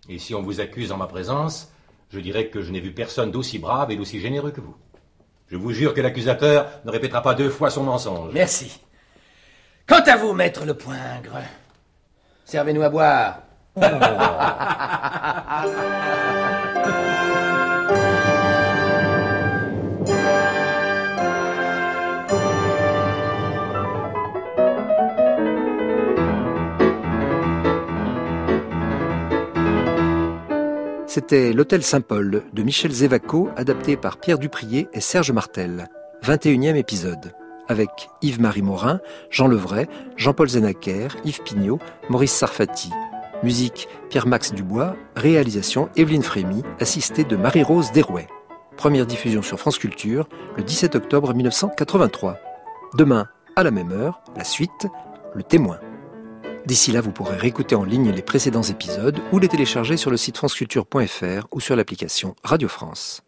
Et 0.09 0.19
si 0.19 0.35
on 0.35 0.43
vous 0.43 0.59
accuse 0.61 0.91
en 0.91 0.97
ma 0.97 1.07
présence, 1.07 1.71
je 2.09 2.19
dirais 2.19 2.47
que 2.47 2.61
je 2.61 2.71
n'ai 2.71 2.79
vu 2.79 2.93
personne 2.93 3.31
d'aussi 3.31 3.59
brave 3.59 3.91
et 3.91 3.95
d'aussi 3.95 4.19
généreux 4.19 4.51
que 4.51 4.61
vous. 4.61 4.75
Je 5.47 5.57
vous 5.57 5.71
jure 5.71 5.93
que 5.93 6.01
l'accusateur 6.01 6.67
ne 6.85 6.91
répétera 6.91 7.21
pas 7.21 7.33
deux 7.33 7.49
fois 7.49 7.69
son 7.69 7.83
mensonge. 7.83 8.31
Merci. 8.33 8.79
Quant 9.87 10.03
à 10.05 10.17
vous, 10.17 10.33
maître 10.33 10.65
le 10.65 10.73
poingre, 10.73 11.41
servez-nous 12.45 12.83
à 12.83 12.89
boire. 12.89 13.39
C'était 31.17 31.51
L'Hôtel 31.51 31.81
Saint-Paul 31.81 32.43
de 32.53 32.61
Michel 32.61 32.91
Zévaco, 32.91 33.49
adapté 33.55 33.97
par 33.97 34.19
Pierre 34.19 34.37
Duprier 34.37 34.87
et 34.93 35.01
Serge 35.01 35.31
Martel. 35.31 35.87
21e 36.23 36.75
épisode. 36.75 37.33
Avec 37.67 37.89
Yves-Marie 38.21 38.61
Morin, 38.61 38.99
Jean 39.31 39.47
Levray, 39.47 39.87
Jean-Paul 40.15 40.47
Zenaker, 40.47 41.17
Yves 41.25 41.41
Pignot, 41.41 41.79
Maurice 42.11 42.33
Sarfati. 42.33 42.91
Musique 43.41 43.89
Pierre-Max 44.11 44.53
Dubois, 44.53 44.95
réalisation 45.15 45.89
Evelyne 45.95 46.21
Frémy, 46.21 46.61
assistée 46.79 47.23
de 47.23 47.35
Marie-Rose 47.35 47.91
Derouet. 47.93 48.27
Première 48.75 49.07
diffusion 49.07 49.41
sur 49.41 49.59
France 49.59 49.79
Culture 49.79 50.29
le 50.55 50.61
17 50.61 50.97
octobre 50.97 51.33
1983. 51.33 52.37
Demain, 52.95 53.25
à 53.55 53.63
la 53.63 53.71
même 53.71 53.91
heure, 53.91 54.21
la 54.35 54.43
suite, 54.43 54.85
le 55.33 55.41
témoin. 55.41 55.79
D'ici 56.67 56.91
là, 56.91 56.99
vous 56.99 57.13
pourrez 57.13 57.37
réécouter 57.37 57.75
en 57.75 57.85
ligne 57.85 58.11
les 58.11 58.21
précédents 58.21 58.61
épisodes 58.61 59.21
ou 59.31 59.39
les 59.39 59.47
télécharger 59.47 59.95
sur 59.95 60.11
le 60.11 60.17
site 60.17 60.35
franceculture.fr 60.35 61.47
ou 61.53 61.61
sur 61.61 61.77
l'application 61.77 62.35
Radio 62.43 62.67
France. 62.67 63.23